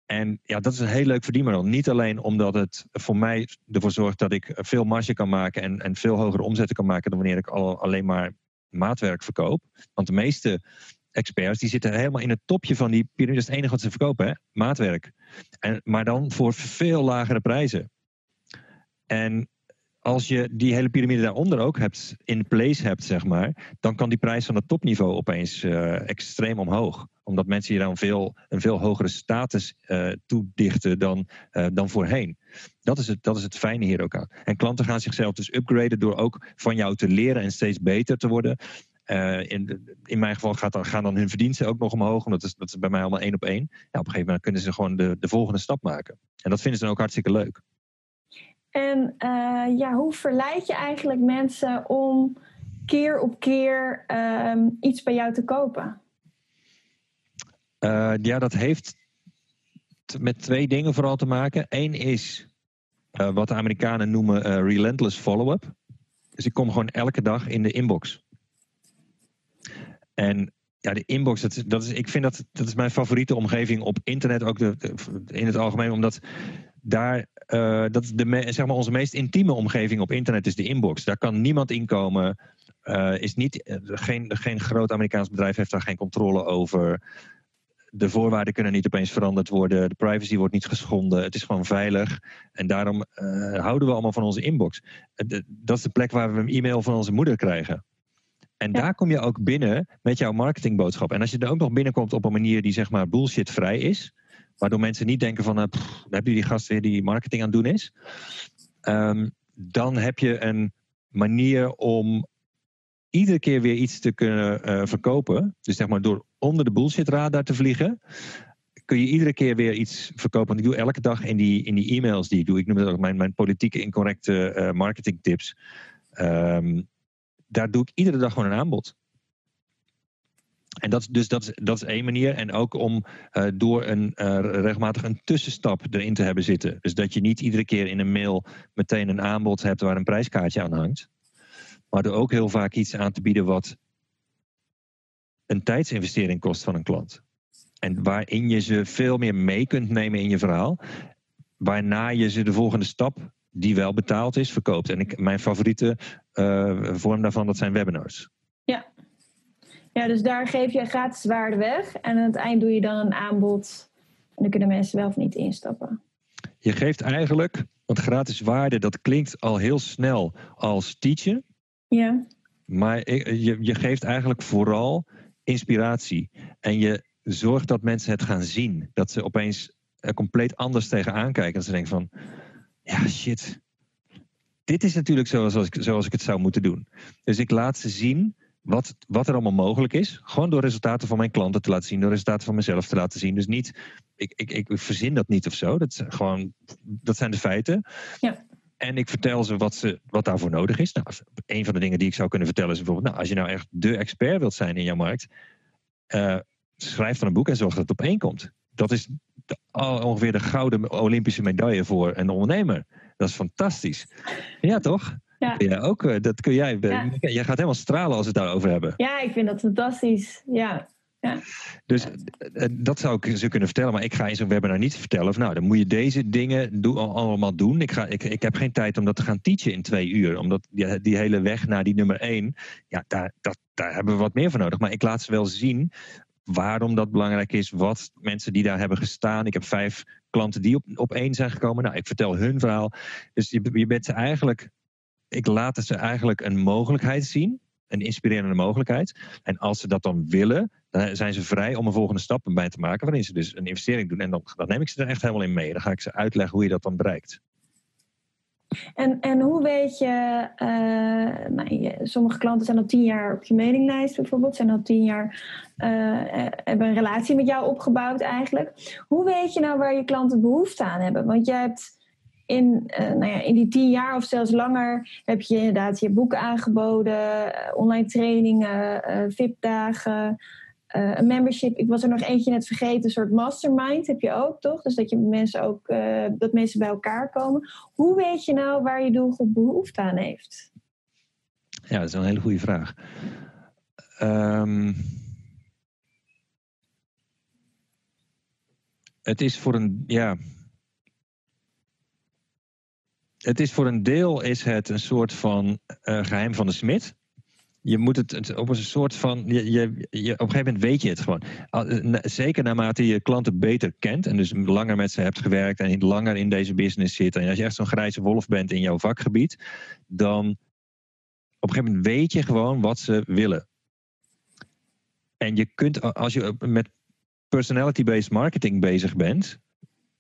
[0.07, 1.65] En ja, dat is een heel leuk verdienmodel.
[1.65, 5.81] Niet alleen omdat het voor mij ervoor zorgt dat ik veel marge kan maken en,
[5.81, 8.33] en veel hogere omzetten kan maken dan wanneer ik al, alleen maar
[8.69, 9.63] maatwerk verkoop.
[9.95, 10.61] Want de meeste
[11.13, 13.41] experts, die zitten helemaal in het topje van die piramide.
[13.41, 14.33] Dat is het enige wat ze verkopen, hè?
[14.53, 15.13] maatwerk.
[15.59, 17.91] En, maar dan voor veel lagere prijzen.
[19.07, 19.49] En
[20.03, 24.09] als je die hele piramide daaronder ook hebt, in place hebt, zeg maar, dan kan
[24.09, 27.07] die prijs van het topniveau opeens uh, extreem omhoog.
[27.23, 32.37] Omdat mensen hier dan veel, een veel hogere status uh, toedichten dan, uh, dan voorheen.
[32.81, 34.29] Dat is, het, dat is het fijne hier ook aan.
[34.45, 38.17] En klanten gaan zichzelf dus upgraden door ook van jou te leren en steeds beter
[38.17, 38.57] te worden.
[39.07, 42.25] Uh, in, in mijn geval gaat dan, gaan dan hun verdiensten ook nog omhoog.
[42.25, 43.69] Want dat is, dat is bij mij allemaal één op één.
[43.71, 46.19] Ja, op een gegeven moment kunnen ze gewoon de, de volgende stap maken.
[46.43, 47.61] En dat vinden ze dan ook hartstikke leuk.
[48.71, 52.37] En uh, ja, hoe verleid je eigenlijk mensen om
[52.87, 56.01] keer op keer uh, iets bij jou te kopen?
[57.81, 58.97] Uh, ja, dat heeft
[60.21, 61.67] met twee dingen vooral te maken.
[61.69, 62.47] Eén is
[63.11, 65.73] wat de Amerikanen noemen relentless follow-up.
[66.31, 68.22] Dus ik kom gewoon elke dag in de inbox.
[70.15, 73.83] En ja, de inbox, dat, dat is, ik vind dat, dat is mijn favoriete omgeving
[73.83, 74.59] op internet, ook
[75.27, 76.19] in het algemeen, omdat
[76.81, 81.05] daar, uh, dat de, zeg maar onze meest intieme omgeving op internet is de inbox.
[81.05, 82.39] Daar kan niemand inkomen.
[82.85, 87.03] Uh, is niet, uh, geen, geen groot Amerikaans bedrijf heeft daar geen controle over.
[87.91, 89.89] De voorwaarden kunnen niet opeens veranderd worden.
[89.89, 91.23] De privacy wordt niet geschonden.
[91.23, 92.21] Het is gewoon veilig.
[92.53, 93.05] En daarom
[93.55, 94.83] houden we allemaal van onze inbox.
[95.47, 97.85] dat is de plek waar we een e-mail van onze moeder krijgen.
[98.63, 98.81] En ja.
[98.81, 101.13] daar kom je ook binnen met jouw marketingboodschap.
[101.13, 104.13] En als je er ook nog binnenkomt op een manier die zeg maar bullshit-vrij is,
[104.57, 107.51] waardoor mensen niet denken van, uh, pff, heb je die gast weer die marketing aan
[107.53, 107.93] het doen is,
[108.83, 110.73] um, dan heb je een
[111.09, 112.27] manier om
[113.11, 115.57] iedere keer weer iets te kunnen uh, verkopen.
[115.61, 118.01] Dus zeg maar door onder de bullshit radar te vliegen,
[118.85, 120.49] kun je iedere keer weer iets verkopen.
[120.49, 122.77] Want ik doe elke dag in die, in die e-mails die ik doe, ik noem
[122.77, 125.57] het ook mijn, mijn politieke incorrecte uh, marketing tips.
[126.21, 126.91] Um,
[127.53, 128.95] daar doe ik iedere dag gewoon een aanbod.
[130.81, 132.35] En dat, dus dat, dat is één manier.
[132.35, 136.79] En ook om uh, door een, uh, regelmatig een tussenstap erin te hebben zitten.
[136.81, 138.45] Dus dat je niet iedere keer in een mail
[138.75, 141.09] meteen een aanbod hebt waar een prijskaartje aan hangt.
[141.89, 143.77] Maar er ook heel vaak iets aan te bieden wat
[145.47, 147.23] een tijdsinvestering kost van een klant.
[147.79, 150.79] En waarin je ze veel meer mee kunt nemen in je verhaal.
[151.57, 154.91] Waarna je ze de volgende stap die wel betaald is, verkoopt.
[154.91, 155.97] En ik, mijn favoriete
[156.35, 158.29] uh, vorm daarvan, dat zijn webinars.
[158.65, 158.87] Ja.
[159.93, 161.95] ja, dus daar geef je gratis waarde weg.
[161.95, 163.91] En aan het eind doe je dan een aanbod.
[164.35, 166.03] En dan kunnen mensen wel of niet instappen.
[166.59, 171.45] Je geeft eigenlijk, want gratis waarde, dat klinkt al heel snel als teachen.
[171.89, 172.27] Ja.
[172.65, 175.05] Maar je, je geeft eigenlijk vooral
[175.45, 176.31] inspiratie.
[176.61, 178.91] En je zorgt dat mensen het gaan zien.
[178.95, 181.55] Dat ze opeens er compleet anders tegenaan kijken.
[181.55, 182.09] Dat ze denken van,
[182.83, 183.61] ja shit,
[184.65, 186.87] dit is natuurlijk zoals, ik, zoals ik het zou moeten doen.
[187.25, 190.21] Dus ik laat ze zien wat, wat er allemaal mogelijk is.
[190.23, 193.21] Gewoon door resultaten van mijn klanten te laten zien, door resultaten van mezelf te laten
[193.21, 193.35] zien.
[193.35, 193.73] Dus niet,
[194.17, 195.79] ik, ik, ik verzin dat niet of zo.
[195.79, 196.53] Dat, gewoon,
[196.83, 197.87] dat zijn de feiten.
[198.21, 198.47] Ja.
[198.77, 200.93] En ik vertel ze wat, ze wat daarvoor nodig is.
[200.93, 201.07] Nou,
[201.47, 203.49] een van de dingen die ik zou kunnen vertellen is bijvoorbeeld, nou, als je nou
[203.49, 205.27] echt de expert wilt zijn in jouw markt,
[206.15, 206.39] uh,
[206.77, 208.53] schrijf dan een boek en zorg dat het op één komt.
[208.75, 209.09] Dat is
[209.45, 209.57] de,
[210.03, 212.85] ongeveer de gouden Olympische medaille voor een ondernemer.
[213.17, 214.07] Dat is fantastisch.
[214.61, 215.17] Ja, toch?
[215.39, 215.55] Ja.
[215.59, 216.77] ja ook, eh, dat kun jij.
[216.81, 217.09] Ja.
[217.21, 218.95] Jij gaat helemaal stralen als we het daarover hebben.
[218.97, 220.43] Ja, ik vind dat fantastisch.
[220.47, 220.89] Ja.
[221.23, 221.41] Ja.
[221.87, 222.07] Dus
[222.53, 225.29] eh, dat zou ik ze kunnen vertellen, maar ik ga in zo'n webinar niet vertellen.
[225.29, 227.81] Of nou, dan moet je deze dingen do allemaal doen.
[227.81, 230.39] Ik, ga, ik, ik heb geen tijd om dat te gaan teachen in twee uur.
[230.39, 232.55] Omdat die, die hele weg naar die nummer één,
[232.89, 234.79] ja, daar, dat, daar hebben we wat meer voor nodig.
[234.79, 235.93] Maar ik laat ze wel zien
[236.45, 239.47] waarom dat belangrijk is, wat mensen die daar hebben gestaan.
[239.47, 241.85] Ik heb vijf klanten die op, op één zijn gekomen.
[241.85, 242.93] Nou, ik vertel hun verhaal.
[243.35, 244.71] Dus je, bent ze eigenlijk,
[245.29, 249.19] ik laat ze eigenlijk een mogelijkheid zien, een inspirerende mogelijkheid.
[249.43, 252.69] En als ze dat dan willen, dan zijn ze vrij om een volgende stap bij
[252.69, 254.21] te maken, waarin ze dus een investering doen.
[254.21, 255.73] En dan, dan neem ik ze er echt helemaal in mee.
[255.73, 257.41] Dan ga ik ze uitleggen hoe je dat dan bereikt.
[258.95, 263.45] En, en hoe weet je, uh, nou, je, sommige klanten zijn al tien jaar op
[263.45, 265.25] je mailinglijst bijvoorbeeld, zijn al tien jaar,
[265.77, 265.89] uh,
[266.65, 269.03] hebben een relatie met jou opgebouwd eigenlijk.
[269.09, 271.27] Hoe weet je nou waar je klanten behoefte aan hebben?
[271.27, 272.01] Want jij hebt
[272.47, 276.39] in, nou ja, in die tien jaar of zelfs langer heb je inderdaad je boeken
[276.39, 279.03] aangeboden, online trainingen,
[279.33, 280.39] VIP-dagen,
[280.97, 281.77] uh, een membership.
[281.77, 284.83] Ik was er nog eentje net vergeten, een soort mastermind heb je ook, toch?
[284.83, 287.71] Dus dat je mensen ook uh, dat mensen bij elkaar komen.
[287.95, 290.73] Hoe weet je nou waar je doelgroep behoefte aan heeft?
[291.85, 292.95] Ja, dat is een hele goede vraag.
[294.21, 294.97] Um,
[299.23, 300.37] het is voor een ja.
[303.39, 307.15] Het is voor een deel is het een soort van uh, geheim van de smid
[307.83, 309.43] je moet het op een soort van.
[309.47, 311.43] Je, je, je, op een gegeven moment weet je het gewoon.
[312.23, 316.37] Zeker naarmate je klanten beter kent en dus langer met ze hebt gewerkt en langer
[316.37, 317.37] in deze business zit.
[317.37, 319.59] En als je echt zo'n grijze wolf bent in jouw vakgebied,
[320.07, 320.49] dan
[321.59, 323.69] op een gegeven moment weet je gewoon wat ze willen.
[325.37, 326.89] En je kunt, als je met
[327.49, 329.59] personality-based marketing bezig bent,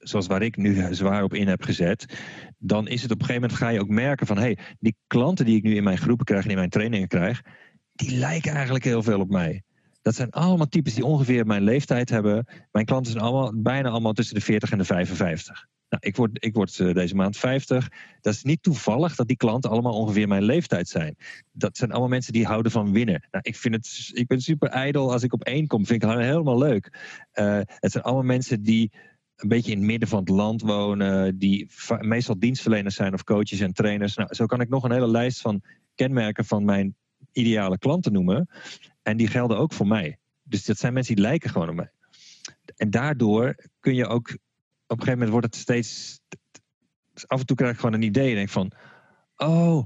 [0.02, 2.18] zoals waar ik nu zwaar op in heb gezet,
[2.58, 4.96] dan is het op een gegeven moment ga je ook merken van hé, hey, die
[5.06, 7.42] klanten die ik nu in mijn groepen krijg en in mijn trainingen krijg,
[7.92, 9.62] die lijken eigenlijk heel veel op mij.
[10.02, 12.46] Dat zijn allemaal types die ongeveer mijn leeftijd hebben.
[12.72, 15.66] Mijn klanten zijn allemaal, bijna allemaal tussen de 40 en de 55.
[15.88, 17.88] Nou, ik word, ik word eh, deze maand 50.
[18.20, 21.16] Dat is niet toevallig dat die klanten allemaal ongeveer mijn leeftijd zijn.
[21.52, 23.26] Dat zijn allemaal mensen die houden van winnen.
[23.30, 25.86] Nou, ik, vind het, ik ben super ijdel als ik op één kom.
[25.86, 26.98] Vind ik helemaal leuk.
[27.34, 28.92] Uh, het zijn allemaal mensen die
[29.42, 31.38] een beetje in het midden van het land wonen.
[31.38, 31.70] Die
[32.00, 34.16] meestal dienstverleners zijn of coaches en trainers.
[34.16, 35.62] Nou, zo kan ik nog een hele lijst van
[35.94, 36.96] kenmerken van mijn
[37.32, 38.48] ideale klanten noemen.
[39.02, 40.18] En die gelden ook voor mij.
[40.42, 41.90] Dus dat zijn mensen die lijken gewoon op mij.
[42.76, 44.28] En daardoor kun je ook,
[44.86, 46.20] op een gegeven moment wordt het steeds,
[47.26, 48.72] af en toe krijg ik gewoon een idee en denk van,
[49.36, 49.84] oh,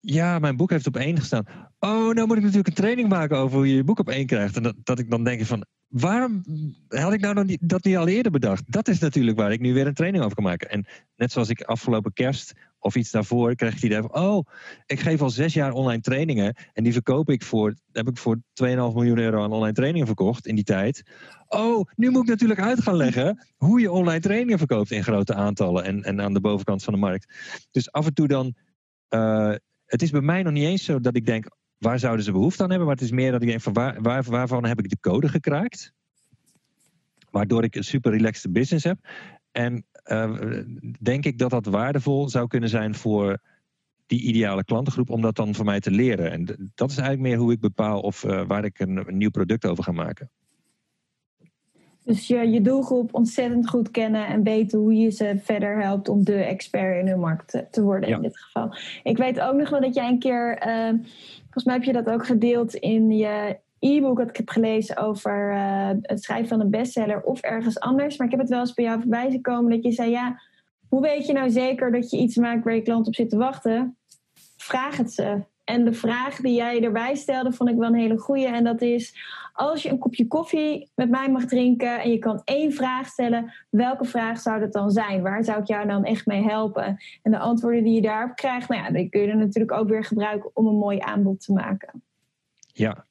[0.00, 1.46] ja, mijn boek heeft op één gestaan.
[1.78, 4.26] Oh, nou moet ik natuurlijk een training maken over hoe je je boek op één
[4.26, 4.56] krijgt.
[4.56, 6.44] En dat, dat ik dan denk van, waarom
[6.88, 8.72] had ik nou nog niet, dat niet al eerder bedacht?
[8.72, 10.70] Dat is natuurlijk waar ik nu weer een training over kan maken.
[10.70, 10.86] En
[11.16, 14.46] net zoals ik afgelopen kerst of iets daarvoor kreeg ik het idee van, oh,
[14.86, 18.36] ik geef al zes jaar online trainingen en die verkoop ik voor, heb ik voor
[18.36, 21.02] 2,5 miljoen euro aan online trainingen verkocht in die tijd.
[21.46, 25.34] Oh, nu moet ik natuurlijk uit gaan leggen hoe je online trainingen verkoopt in grote
[25.34, 27.34] aantallen en, en aan de bovenkant van de markt.
[27.70, 28.54] Dus af en toe dan,
[29.10, 31.46] uh, het is bij mij nog niet eens zo dat ik denk,
[31.78, 32.86] waar zouden ze behoefte aan hebben?
[32.86, 35.28] Maar het is meer dat ik denk van waar, waar, waarvan heb ik de code
[35.28, 35.92] gekraakt?
[37.30, 38.98] Waardoor ik een super relaxed business heb.
[39.52, 40.60] En uh,
[41.00, 43.38] denk ik dat dat waardevol zou kunnen zijn voor
[44.06, 46.30] die ideale klantengroep om dat dan voor mij te leren.
[46.30, 49.30] En dat is eigenlijk meer hoe ik bepaal of uh, waar ik een, een, nieuw
[49.30, 50.30] product over ga maken.
[52.08, 56.24] Dus je, je doelgroep ontzettend goed kennen en weten hoe je ze verder helpt om
[56.24, 58.16] de expert in hun markt te, te worden ja.
[58.16, 58.74] in dit geval.
[59.02, 60.88] Ik weet ook nog wel dat jij een keer, uh,
[61.42, 65.52] volgens mij heb je dat ook gedeeld in je e-book dat ik heb gelezen over
[65.52, 68.16] uh, het schrijven van een bestseller of ergens anders.
[68.16, 70.40] Maar ik heb het wel eens bij jou voorbij gekomen dat je zei: Ja,
[70.88, 73.36] hoe weet je nou zeker dat je iets maakt waar je klant op zit te
[73.36, 73.96] wachten?
[74.56, 75.42] Vraag het ze.
[75.68, 78.46] En de vraag die jij erbij stelde, vond ik wel een hele goede.
[78.46, 79.14] En dat is:
[79.52, 83.52] als je een kopje koffie met mij mag drinken en je kan één vraag stellen,
[83.70, 85.22] welke vraag zou dat dan zijn?
[85.22, 86.96] Waar zou ik jou dan echt mee helpen?
[87.22, 90.04] En de antwoorden die je daarop krijgt, nou ja, die kun je natuurlijk ook weer
[90.04, 92.02] gebruiken om een mooi aanbod te maken.
[92.72, 93.04] Ja,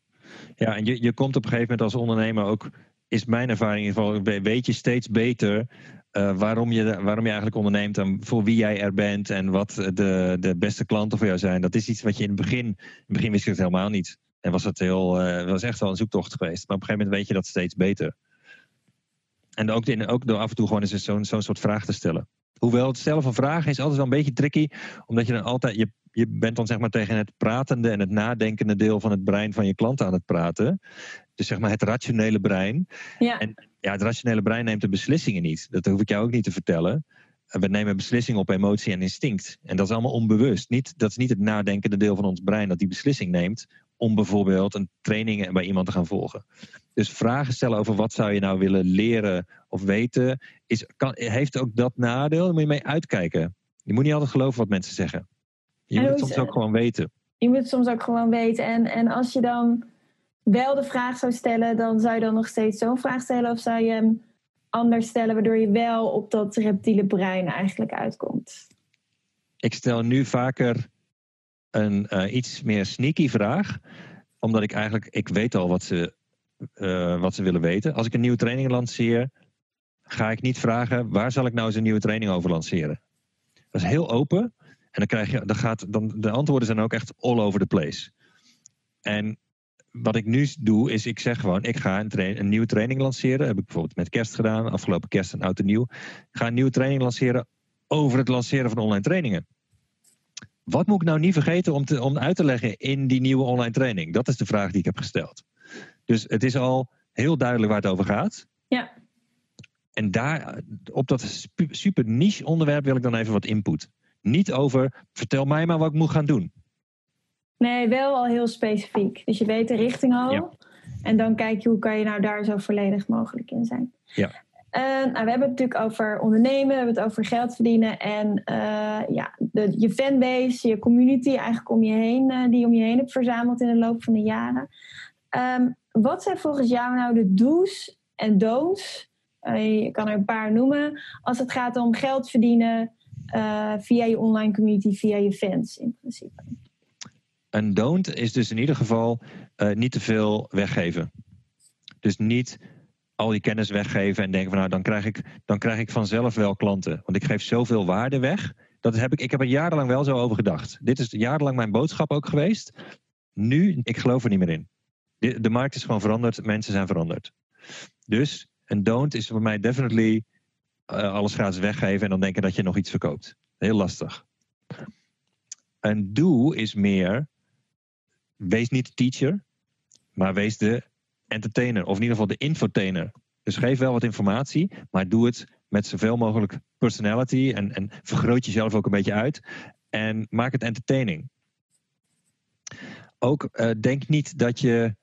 [0.56, 2.70] ja, en je, je komt op een gegeven moment als ondernemer ook,
[3.08, 5.68] is mijn ervaring in ieder geval, weet je steeds beter
[6.12, 9.74] uh, waarom, je, waarom je eigenlijk onderneemt en voor wie jij er bent en wat
[9.94, 11.62] de, de beste klanten voor jou zijn.
[11.62, 13.90] Dat is iets wat je in het begin, in het begin wist ik het helemaal
[13.90, 14.18] niet.
[14.42, 16.68] En was het heel, uh, was echt wel een zoektocht geweest.
[16.68, 18.16] Maar op een gegeven moment weet je dat steeds beter.
[19.54, 21.94] En ook, in, ook door af en toe gewoon eens zo'n zo'n soort vraag te
[21.94, 22.28] stellen.
[22.60, 24.68] Hoewel het stellen van vragen is altijd wel een beetje tricky,
[25.06, 28.10] omdat je dan altijd, je je bent dan zeg maar tegen het pratende en het
[28.10, 30.82] nadenkende deel van het brein van je klant aan het praten.
[31.36, 32.88] Dus zeg maar het rationele brein.
[33.20, 33.40] Ja.
[33.40, 33.54] En
[33.88, 35.68] ja, het rationele brein neemt de beslissingen niet.
[35.70, 37.06] Dat hoef ik jou ook niet te vertellen.
[37.48, 39.58] We nemen beslissingen op emotie en instinct.
[39.64, 40.70] En dat is allemaal onbewust.
[40.70, 43.66] Niet, dat is niet het nadenkende deel van ons brein dat die beslissing neemt
[43.98, 46.46] om bijvoorbeeld een training bij iemand te gaan volgen.
[46.94, 51.58] Dus vragen stellen over wat zou je nou willen leren of weten, is, kan, heeft
[51.58, 52.44] ook dat nadeel.
[52.44, 53.56] Daar moet je mee uitkijken.
[53.84, 55.28] Je moet niet altijd geloven wat mensen zeggen.
[55.86, 57.12] Je moet het soms ook gewoon weten.
[57.38, 58.66] Je moet het soms ook gewoon weten.
[58.66, 59.84] En, en als je dan
[60.52, 63.52] wel de vraag zou stellen, dan zou je dan nog steeds zo'n vraag stellen?
[63.52, 64.24] Of zou je hem
[64.70, 68.68] anders stellen, waardoor je wel op dat reptiele brein eigenlijk uitkomt?
[69.58, 70.90] Ik stel nu vaker
[71.70, 73.78] een uh, iets meer sneaky vraag.
[74.40, 76.14] Omdat ik eigenlijk, ik weet al wat ze,
[76.76, 77.94] uh, wat ze willen weten.
[77.94, 79.30] Als ik een nieuwe training lanceer,
[80.04, 83.02] ga ik niet vragen, waar zal ik nou eens een nieuwe training over lanceren?
[83.54, 84.54] Dat is heel open.
[84.68, 87.66] En dan krijg je, dan gaat, dan, de antwoorden zijn ook echt all over the
[87.66, 88.12] place.
[89.02, 89.38] En
[90.02, 93.38] wat ik nu doe, is ik zeg gewoon, ik ga een, een nieuwe training lanceren.
[93.38, 95.86] Dat heb ik bijvoorbeeld met kerst gedaan, afgelopen kerst en oud en nieuw.
[95.92, 97.48] Ik ga een nieuwe training lanceren
[97.88, 99.48] over het lanceren van online trainingen.
[100.64, 103.44] Wat moet ik nou niet vergeten om, te, om uit te leggen in die nieuwe
[103.44, 104.14] online training?
[104.14, 105.44] Dat is de vraag die ik heb gesteld.
[106.06, 108.48] Dus het is al heel duidelijk waar het over gaat.
[108.68, 108.92] Ja.
[109.94, 113.90] En daar, op dat super niche onderwerp wil ik dan even wat input.
[114.22, 116.52] Niet over, vertel mij maar wat ik moet gaan doen.
[117.58, 119.22] Nee, wel al heel specifiek.
[119.26, 120.32] Dus je weet de richting al.
[120.32, 120.50] Ja.
[121.02, 123.94] En dan kijk je hoe kan je nou daar zo volledig mogelijk in zijn.
[124.04, 124.32] Ja.
[124.72, 128.28] Uh, nou, we hebben het natuurlijk over ondernemen, we hebben het over geld verdienen en
[128.46, 132.84] uh, ja, de, je fanbase, je community eigenlijk om je heen, uh, die om je
[132.84, 134.70] heen hebt verzameld in de loop van de jaren.
[135.60, 139.06] Um, wat zijn volgens jou nou de do's en don'ts?
[139.56, 142.92] je kan er een paar noemen als het gaat om geld verdienen,
[143.78, 146.44] via je online community, via je fans in principe.
[147.58, 149.22] Een don't is dus in ieder geval
[149.58, 151.12] uh, niet te veel weggeven.
[152.00, 152.58] Dus niet
[153.16, 156.36] al die kennis weggeven en denken van nou dan krijg ik, dan krijg ik vanzelf
[156.36, 157.02] wel klanten.
[157.06, 158.54] Want ik geef zoveel waarde weg.
[158.80, 160.78] Dat heb ik, ik heb er jarenlang wel zo over gedacht.
[160.82, 162.72] Dit is jarenlang mijn boodschap ook geweest.
[163.34, 164.68] Nu, ik geloof er niet meer in.
[165.18, 167.32] De, de markt is gewoon veranderd, mensen zijn veranderd.
[168.06, 170.24] Dus een don't is voor mij definitely
[170.86, 173.36] eh, alles gratis weggeven en dan denken dat je nog iets verkoopt.
[173.58, 174.26] Heel lastig.
[175.80, 177.28] Een do is meer,
[178.38, 179.44] wees niet de teacher,
[180.12, 180.84] maar wees de
[181.28, 181.84] entertainer.
[181.84, 183.12] Of in ieder geval de infotainer.
[183.44, 187.52] Dus geef wel wat informatie, maar doe het met zoveel mogelijk personality.
[187.56, 189.40] En, en vergroot jezelf ook een beetje uit.
[189.90, 191.30] En maak het entertaining.
[193.20, 194.96] Ook uh, denk niet dat je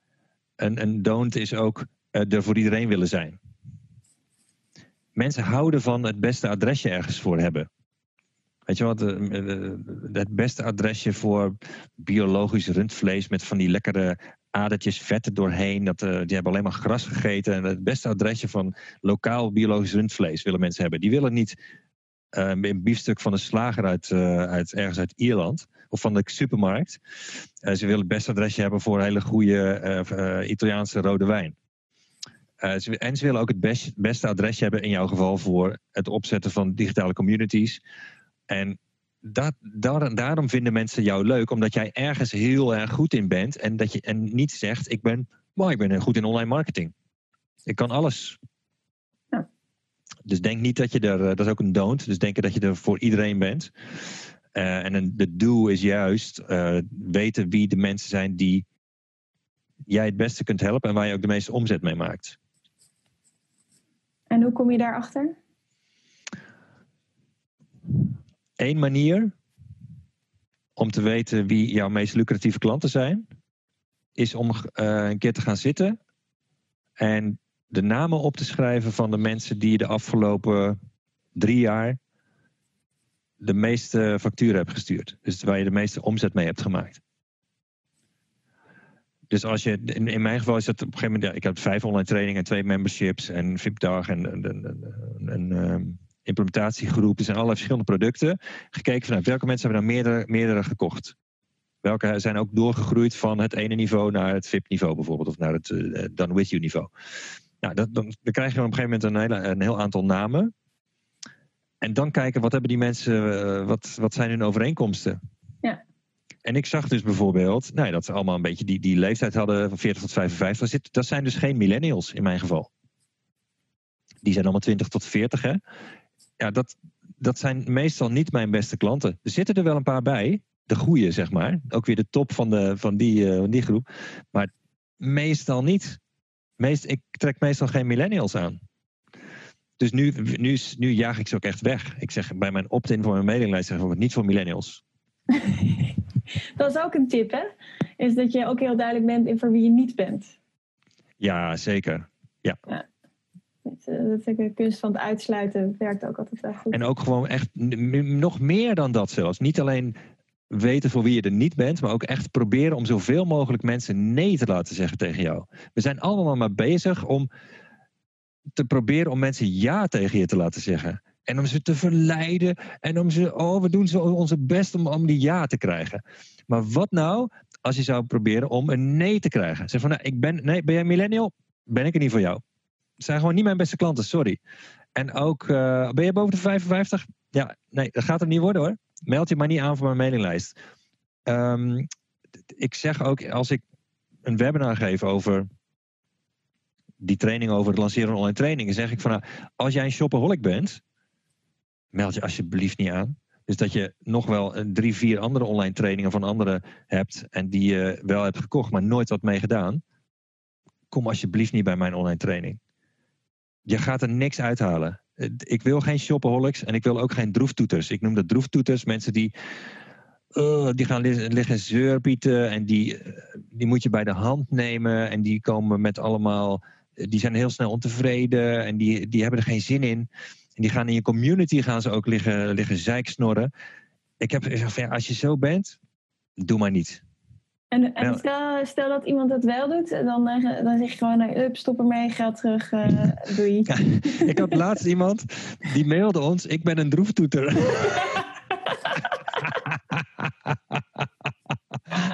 [0.55, 3.39] een, een don't is ook uh, er voor iedereen willen zijn.
[5.11, 7.71] Mensen houden van het beste adresje ergens voor hebben.
[8.65, 8.99] Weet je wat,
[10.11, 11.55] het beste adresje voor
[11.95, 15.83] biologisch rundvlees met van die lekkere adertjes vetten doorheen.
[15.83, 17.53] Dat, die hebben alleen maar gras gegeten.
[17.53, 20.99] En het beste adresje van lokaal biologisch rundvlees willen mensen hebben.
[20.99, 21.83] Die willen niet
[22.29, 24.11] een biefstuk van een slager uit,
[24.49, 25.67] uit ergens uit Ierland.
[25.89, 26.99] Of van de supermarkt.
[27.61, 31.55] ze willen het beste adresje hebben voor hele goede Italiaanse rode wijn.
[32.57, 36.07] Ze, en ze willen ook het best, beste adresje hebben in jouw geval voor het
[36.07, 37.81] opzetten van digitale communities.
[38.45, 38.79] En
[39.19, 43.57] dat, daar, daarom vinden mensen jou leuk, omdat jij ergens heel erg goed in bent
[43.57, 46.93] en, dat je, en niet zegt: Ik ben, well, ik ben goed in online marketing.
[47.63, 48.39] Ik kan alles.
[49.29, 49.49] Ja.
[50.23, 52.53] Dus denk niet dat je er, eh, dat is ook een don't, dus denken dat
[52.53, 53.71] je er voor iedereen bent.
[54.53, 58.65] Uh, en een, de do is juist uh, weten wie de mensen zijn die
[59.85, 62.39] jij het beste kunt helpen en waar je ook de meeste omzet mee maakt.
[64.27, 65.37] En hoe kom je daarachter?
[68.55, 69.35] Eén manier
[70.73, 73.27] om te weten wie jouw meest lucratieve klanten zijn,
[74.11, 75.99] is om uh, een keer te gaan zitten
[76.93, 80.79] en de namen op te schrijven van de mensen die je de afgelopen
[81.29, 81.97] drie jaar
[83.35, 85.17] de meeste facturen hebt gestuurd.
[85.21, 87.01] Dus waar je de meeste omzet mee hebt gemaakt.
[89.27, 91.59] Dus als je, in, in mijn geval is dat op een gegeven moment, ik heb
[91.59, 94.43] vijf online trainingen en twee memberships en VIP-dag en,
[95.25, 97.17] en, en, en implementatiegroep.
[97.17, 98.39] Er zijn allerlei verschillende producten.
[98.69, 101.15] Gekeken vanuit welke mensen hebben er meerdere, meerdere gekocht.
[101.79, 105.27] Welke zijn ook doorgegroeid van het ene niveau naar het VIP-niveau bijvoorbeeld.
[105.27, 106.89] Of naar het uh, Done With You niveau.
[107.59, 110.05] Nou, dat, dan, dan krijg je op een gegeven moment een, hele, een heel aantal
[110.05, 110.53] namen.
[111.77, 115.19] En dan kijken wat hebben die mensen, uh, wat, wat zijn hun overeenkomsten.
[115.61, 115.85] Ja.
[116.41, 119.69] En ik zag dus bijvoorbeeld nou, dat ze allemaal een beetje die, die leeftijd hadden
[119.69, 120.91] van 40 tot 55.
[120.91, 122.71] Dat zijn dus geen millennials in mijn geval.
[124.21, 125.41] Die zijn allemaal 20 tot 40.
[125.41, 125.53] Hè?
[126.37, 129.19] Ja, dat, dat zijn meestal niet mijn beste klanten.
[129.23, 131.59] Er zitten er wel een paar bij, de goede zeg maar.
[131.69, 133.89] Ook weer de top van, de, van, die, uh, van die groep.
[134.29, 134.51] Maar
[134.95, 135.99] meestal niet.
[136.55, 138.59] Meest, ik trek meestal geen millennials aan.
[139.77, 141.97] Dus nu, nu, nu jaag ik ze ook echt weg.
[141.99, 144.85] Ik zeg bij mijn opt-in voor mijn mailinglijst zeg ik niet voor millennials.
[146.55, 147.43] dat is ook een tip, hè?
[147.97, 150.39] Is dat je ook heel duidelijk bent in voor wie je niet bent.
[151.17, 152.09] Ja, zeker.
[152.41, 152.57] Ja.
[152.67, 152.89] ja.
[153.65, 156.73] Eh, de kunst van het uitsluiten werkt ook altijd wel goed.
[156.73, 159.39] En ook gewoon echt nog meer dan dat zelfs.
[159.39, 159.95] Niet alleen
[160.47, 164.13] weten voor wie je er niet bent, maar ook echt proberen om zoveel mogelijk mensen
[164.13, 165.45] nee te laten zeggen tegen jou.
[165.73, 167.29] We zijn allemaal maar bezig om
[168.53, 171.01] te proberen om mensen ja tegen je te laten zeggen.
[171.23, 174.87] En om ze te verleiden en om ze, oh, we doen zo onze best om,
[174.87, 176.05] om die ja te krijgen.
[176.45, 177.29] Maar wat nou
[177.61, 179.69] als je zou proberen om een nee te krijgen?
[179.69, 181.31] Zeg van, nou, ik ben, nee, ben jij millennial?
[181.63, 182.39] Ben ik er niet voor jou
[182.97, 184.39] zijn gewoon niet mijn beste klanten, sorry.
[184.91, 187.05] En ook, uh, ben je boven de 55?
[187.29, 188.77] Ja, nee, dat gaat het niet worden hoor.
[189.03, 190.59] Meld je maar niet aan voor mijn mailinglijst.
[191.23, 191.87] Um,
[192.55, 193.61] ik zeg ook, als ik
[194.21, 195.47] een webinar geef over
[196.95, 199.23] die training over het lanceren van online trainingen, zeg ik van nou,
[199.55, 200.81] als jij een shopaholic bent,
[201.89, 203.17] meld je alsjeblieft niet aan.
[203.45, 207.73] Dus dat je nog wel drie, vier andere online trainingen van anderen hebt en die
[207.73, 209.83] je wel hebt gekocht, maar nooit wat mee gedaan.
[210.89, 212.59] Kom alsjeblieft niet bij mijn online training
[213.65, 215.01] je gaat er niks uithalen.
[215.37, 217.89] Ik wil geen shopaholics en ik wil ook geen droeftoeters.
[217.89, 218.85] Ik noem dat droeftoeters.
[218.85, 219.33] Mensen die,
[220.31, 223.13] uh, die gaan liggen zeurpieten en die, eh,
[223.49, 225.09] die moet je bij de hand nemen.
[225.09, 226.63] En die komen met allemaal,
[226.93, 230.09] die zijn heel snel ontevreden en die, die hebben er geen zin in.
[230.53, 233.51] En die gaan in je community gaan ze ook liggen, liggen zeiksnorren.
[234.17, 235.79] Ik heb gezegd, ja, als je zo bent,
[236.33, 237.03] doe maar niet.
[237.67, 241.21] En, en stel, stel, dat iemand dat wel doet, dan, eh, dan zeg je gewoon,
[241.21, 243.61] up, eh, stop ermee, geld terug, uh, doei.
[243.63, 243.77] Ja,
[244.25, 245.23] ik had laatst iemand,
[245.73, 247.47] die mailde ons, ik ben een droeftoeter.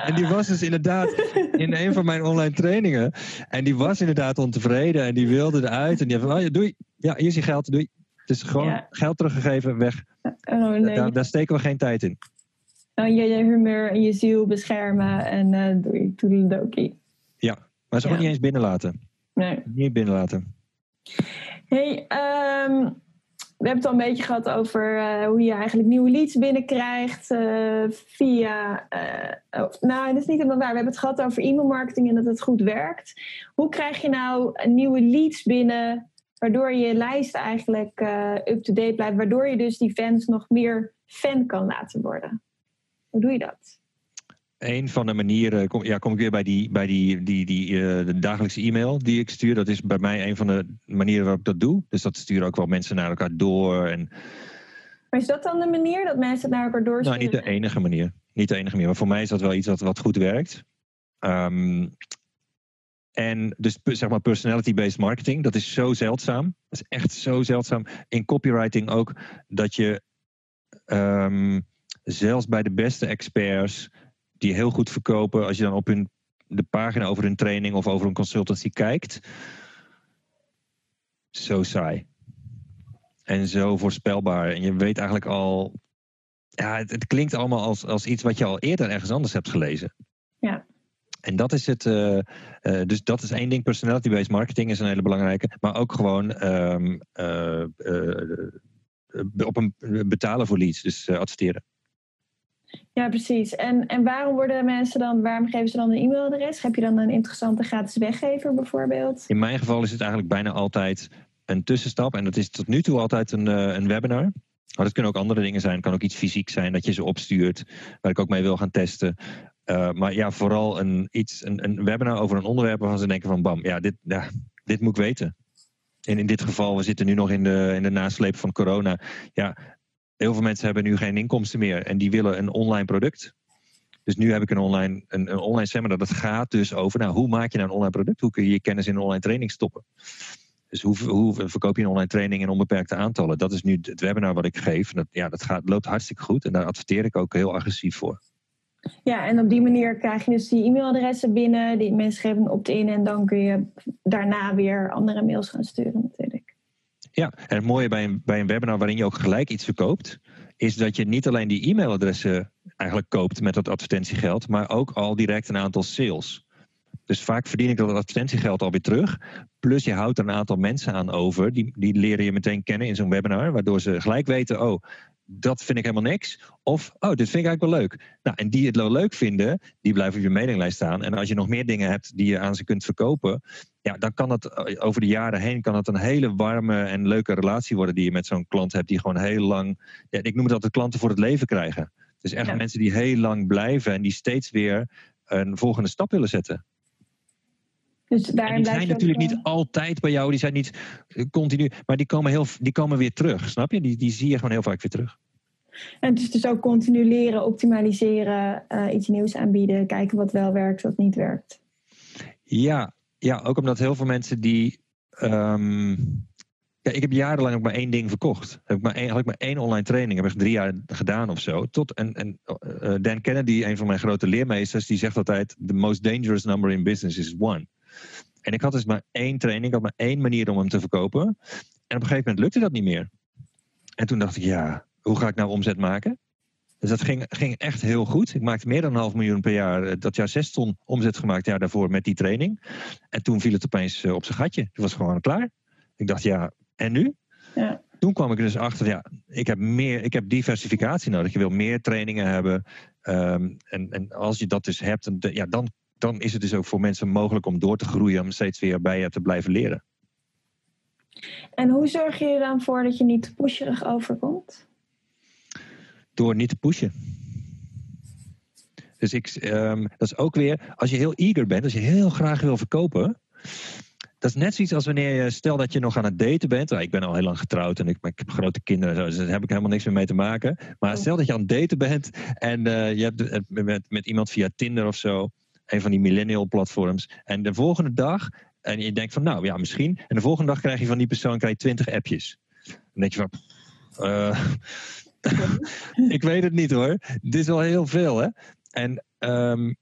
[0.06, 1.10] en die was dus inderdaad
[1.52, 3.12] in een van mijn online trainingen.
[3.50, 6.02] En die was inderdaad ontevreden en die wilde eruit.
[6.02, 7.88] En die had van, oh, doei, ja, hier is je geld, doei.
[8.16, 10.04] Het is gewoon geld teruggegeven, weg.
[10.42, 10.96] Oh, nee.
[10.96, 12.18] daar, daar steken we geen tijd in
[13.02, 17.00] dan je, je humeur en je ziel beschermen en uh, doe je toedeledokie.
[17.38, 17.58] Ja,
[17.90, 18.14] maar ze ja.
[18.14, 19.02] ook niet eens binnenlaten.
[19.34, 19.60] Nee.
[19.66, 20.56] Niet binnenlaten.
[21.66, 22.08] hey,
[22.68, 23.02] um,
[23.58, 27.32] we hebben het al een beetje gehad over uh, hoe je eigenlijk nieuwe leads binnenkrijgt
[27.32, 28.88] uh, via.
[29.54, 30.70] Uh, nou, dat is niet helemaal waar.
[30.70, 33.22] We hebben het gehad over e-mailmarketing en dat het goed werkt.
[33.56, 38.02] Hoe krijg je nou nieuwe leads binnen, waardoor je lijst eigenlijk
[38.46, 42.42] up-to-date blijft, waardoor je dus die fans nog meer fan kan laten worden?
[43.12, 43.80] Hoe doe je dat?
[44.62, 47.70] een van de manieren, kom, ja, kom ik weer bij die, bij die, die, die
[47.70, 49.56] uh, de dagelijkse e-mail die ik stuur.
[49.56, 51.84] Dat is bij mij een van de manieren waarop ik dat doe.
[51.90, 53.88] Dus dat sturen ook wel mensen naar elkaar door.
[53.88, 54.08] En...
[55.10, 57.20] Maar is dat dan de manier dat mensen naar elkaar doorsturen?
[57.20, 58.12] Nou, niet de enige manier.
[58.34, 58.88] Niet de enige manier.
[58.88, 60.64] Maar voor mij is dat wel iets wat, wat goed werkt.
[61.20, 61.96] Um,
[63.12, 66.56] en dus zeg maar personality-based marketing, dat is zo zeldzaam.
[66.70, 67.86] Dat is echt zo zeldzaam.
[68.08, 69.14] In copywriting ook
[69.48, 70.02] dat je
[70.86, 71.66] um,
[72.04, 73.90] zelfs bij de beste experts
[74.38, 75.46] die heel goed verkopen.
[75.46, 76.10] Als je dan op hun,
[76.48, 79.20] de pagina over hun training of over een consultancy kijkt.
[81.30, 82.06] Zo saai.
[83.24, 84.50] En zo voorspelbaar.
[84.50, 85.80] En je weet eigenlijk al.
[86.50, 89.50] Ja, het, het klinkt allemaal als, als iets wat je al eerder ergens anders hebt
[89.50, 89.96] gelezen.
[90.40, 90.66] Ja.
[91.22, 91.86] En dat is het.
[91.86, 92.20] Uh,
[92.62, 93.64] uh, dus dat is één ding.
[93.64, 95.58] Personality-based marketing is een hele belangrijke.
[95.60, 97.66] Maar ook gewoon um, uh,
[99.38, 99.74] op een
[100.08, 100.82] betalen voor leads.
[100.82, 101.64] Dus adverteren.
[102.94, 103.56] Ja, precies.
[103.56, 106.62] En, en waarom worden mensen dan, waarom geven ze dan een e-mailadres?
[106.62, 109.24] Heb je dan een interessante gratis weggever bijvoorbeeld?
[109.28, 111.10] In mijn geval is het eigenlijk bijna altijd
[111.46, 112.16] een tussenstap.
[112.16, 114.32] En dat is tot nu toe altijd een, uh, een webinar.
[114.76, 115.74] Maar dat kunnen ook andere dingen zijn.
[115.74, 117.64] Het kan ook iets fysiek zijn dat je ze opstuurt.
[118.02, 119.16] Waar ik ook mee wil gaan testen.
[119.66, 123.30] Uh, maar ja, vooral een, iets, een, een webinar over een onderwerp waarvan ze denken
[123.30, 124.30] van bam, ja, dit, ja,
[124.64, 125.36] dit moet ik weten.
[126.02, 129.00] En in dit geval, we zitten nu nog in de, in de nasleep van corona.
[129.34, 129.58] Ja,
[130.22, 133.34] heel veel mensen hebben nu geen inkomsten meer en die willen een online product.
[134.04, 137.14] Dus nu heb ik een online, een, een online seminar dat gaat dus over nou,
[137.14, 138.22] hoe maak je nou een online product?
[138.22, 139.84] Hoe kun je je kennis in een online training stoppen?
[140.70, 143.38] Dus hoe, hoe verkoop je een online training in onbeperkte aantallen?
[143.38, 144.94] Dat is nu het webinar wat ik geef.
[144.94, 148.22] Dat, ja, dat gaat, loopt hartstikke goed en daar adverteer ik ook heel agressief voor.
[149.04, 151.78] Ja, en op die manier krijg je dus die e-mailadressen binnen.
[151.78, 153.66] Die mensen geven opt-in en dan kun je
[154.04, 156.31] daarna weer andere mails gaan sturen natuurlijk.
[157.12, 160.20] Ja, en het mooie bij een, bij een webinar waarin je ook gelijk iets verkoopt,
[160.58, 165.16] is dat je niet alleen die e-mailadressen eigenlijk koopt met dat advertentiegeld, maar ook al
[165.16, 166.46] direct een aantal sales.
[167.06, 169.18] Dus vaak verdien ik dat advertentiegeld alweer terug.
[169.60, 171.54] Plus je houdt er een aantal mensen aan over.
[171.54, 173.52] Die, die leren je meteen kennen in zo'n webinar.
[173.52, 174.82] Waardoor ze gelijk weten, oh,
[175.40, 176.42] dat vind ik helemaal niks.
[176.64, 178.18] Of, oh, dit vind ik eigenlijk wel leuk.
[178.24, 181.04] Nou, en die het wel leuk vinden, die blijven op je mailinglijst staan.
[181.04, 183.42] En als je nog meer dingen hebt die je aan ze kunt verkopen,
[183.82, 187.08] ja, dan kan dat eh, over de jaren heen kan het een hele warme en
[187.08, 189.80] leuke relatie worden die je met zo'n klant hebt, die gewoon heel lang,
[190.10, 191.92] ja, ik noem het altijd klanten voor het leven krijgen.
[192.20, 194.90] Dus echt mensen die heel lang blijven en die steeds weer
[195.26, 196.66] een volgende stap willen zetten.
[198.12, 200.72] Dus en die zijn natuurlijk niet eh, altijd bij jou, die zijn niet
[201.08, 203.82] eh, continu, maar die komen, heel, die komen weer terug, snap je?
[203.82, 205.18] Die, die zie je gewoon heel vaak weer terug.
[206.00, 210.82] En is dus ook continu leren, optimaliseren, uh, iets nieuws aanbieden, kijken wat wel werkt,
[210.82, 211.62] wat niet werkt.
[212.44, 214.80] Ja, ja ook omdat heel veel mensen die.
[215.22, 216.30] Um,
[216.82, 218.62] ja, ik heb jarenlang ook maar één ding verkocht.
[218.64, 221.30] Heb ik maar één, had ik maar één online training, heb ik drie jaar gedaan
[221.30, 221.66] of zo.
[221.66, 222.40] Tot, en, en
[222.82, 226.72] uh, Dan Kennedy, een van mijn grote leermeesters, die zegt altijd: The most dangerous number
[226.72, 227.68] in business is one.
[228.42, 230.80] En ik had dus maar één training, ik had maar één manier om hem te
[230.80, 231.22] verkopen.
[231.88, 233.10] En op een gegeven moment lukte dat niet meer.
[233.96, 236.20] En toen dacht ik, ja, hoe ga ik nou omzet maken?
[236.80, 238.34] Dus dat ging, ging echt heel goed.
[238.34, 239.84] Ik maakte meer dan een half miljoen per jaar.
[239.84, 242.64] Eh, dat jaar zes ton omzet gemaakt jaar daarvoor met die training.
[243.10, 244.62] En toen viel het opeens eh, op zijn gatje.
[244.62, 245.50] Het was gewoon klaar.
[245.96, 247.14] Ik dacht, ja, en nu?
[247.56, 247.82] Ja.
[248.00, 251.34] Toen kwam ik dus achter, ja, ik heb, meer, ik heb diversificatie nodig.
[251.34, 252.64] Je wil meer trainingen hebben.
[253.02, 255.68] Um, en, en als je dat dus hebt, dan, ja, dan
[256.02, 258.82] dan is het dus ook voor mensen mogelijk om door te groeien, om steeds weer
[258.82, 259.84] bij je te blijven leren.
[261.54, 264.70] En hoe zorg je er dan voor dat je niet pusherig overkomt?
[266.14, 266.94] Door niet te pushen.
[268.98, 272.10] Dus ik, um, dat is ook weer, als je heel eager bent, als je heel
[272.10, 273.22] graag wil verkopen,
[274.20, 276.70] dat is net zoiets als wanneer je, stel dat je nog aan het daten bent.
[276.70, 279.28] Nou, ik ben al heel lang getrouwd en ik, ik heb grote kinderen, dus daar
[279.28, 280.58] heb ik helemaal niks meer mee te maken.
[280.80, 284.30] Maar stel dat je aan het daten bent en uh, je hebt met, met iemand
[284.30, 285.30] via Tinder of zo
[285.66, 287.10] een van die millennial platforms.
[287.24, 288.30] En de volgende dag,
[288.62, 290.00] en je denkt van nou ja, misschien.
[290.08, 292.38] En de volgende dag krijg je van die persoon krijg je 20 appjes.
[292.66, 293.30] Dan denk je van.
[294.08, 294.46] Uh,
[296.16, 296.98] ik weet het niet hoor.
[297.22, 298.28] Dit is wel heel veel hè.
[298.70, 299.76] En um,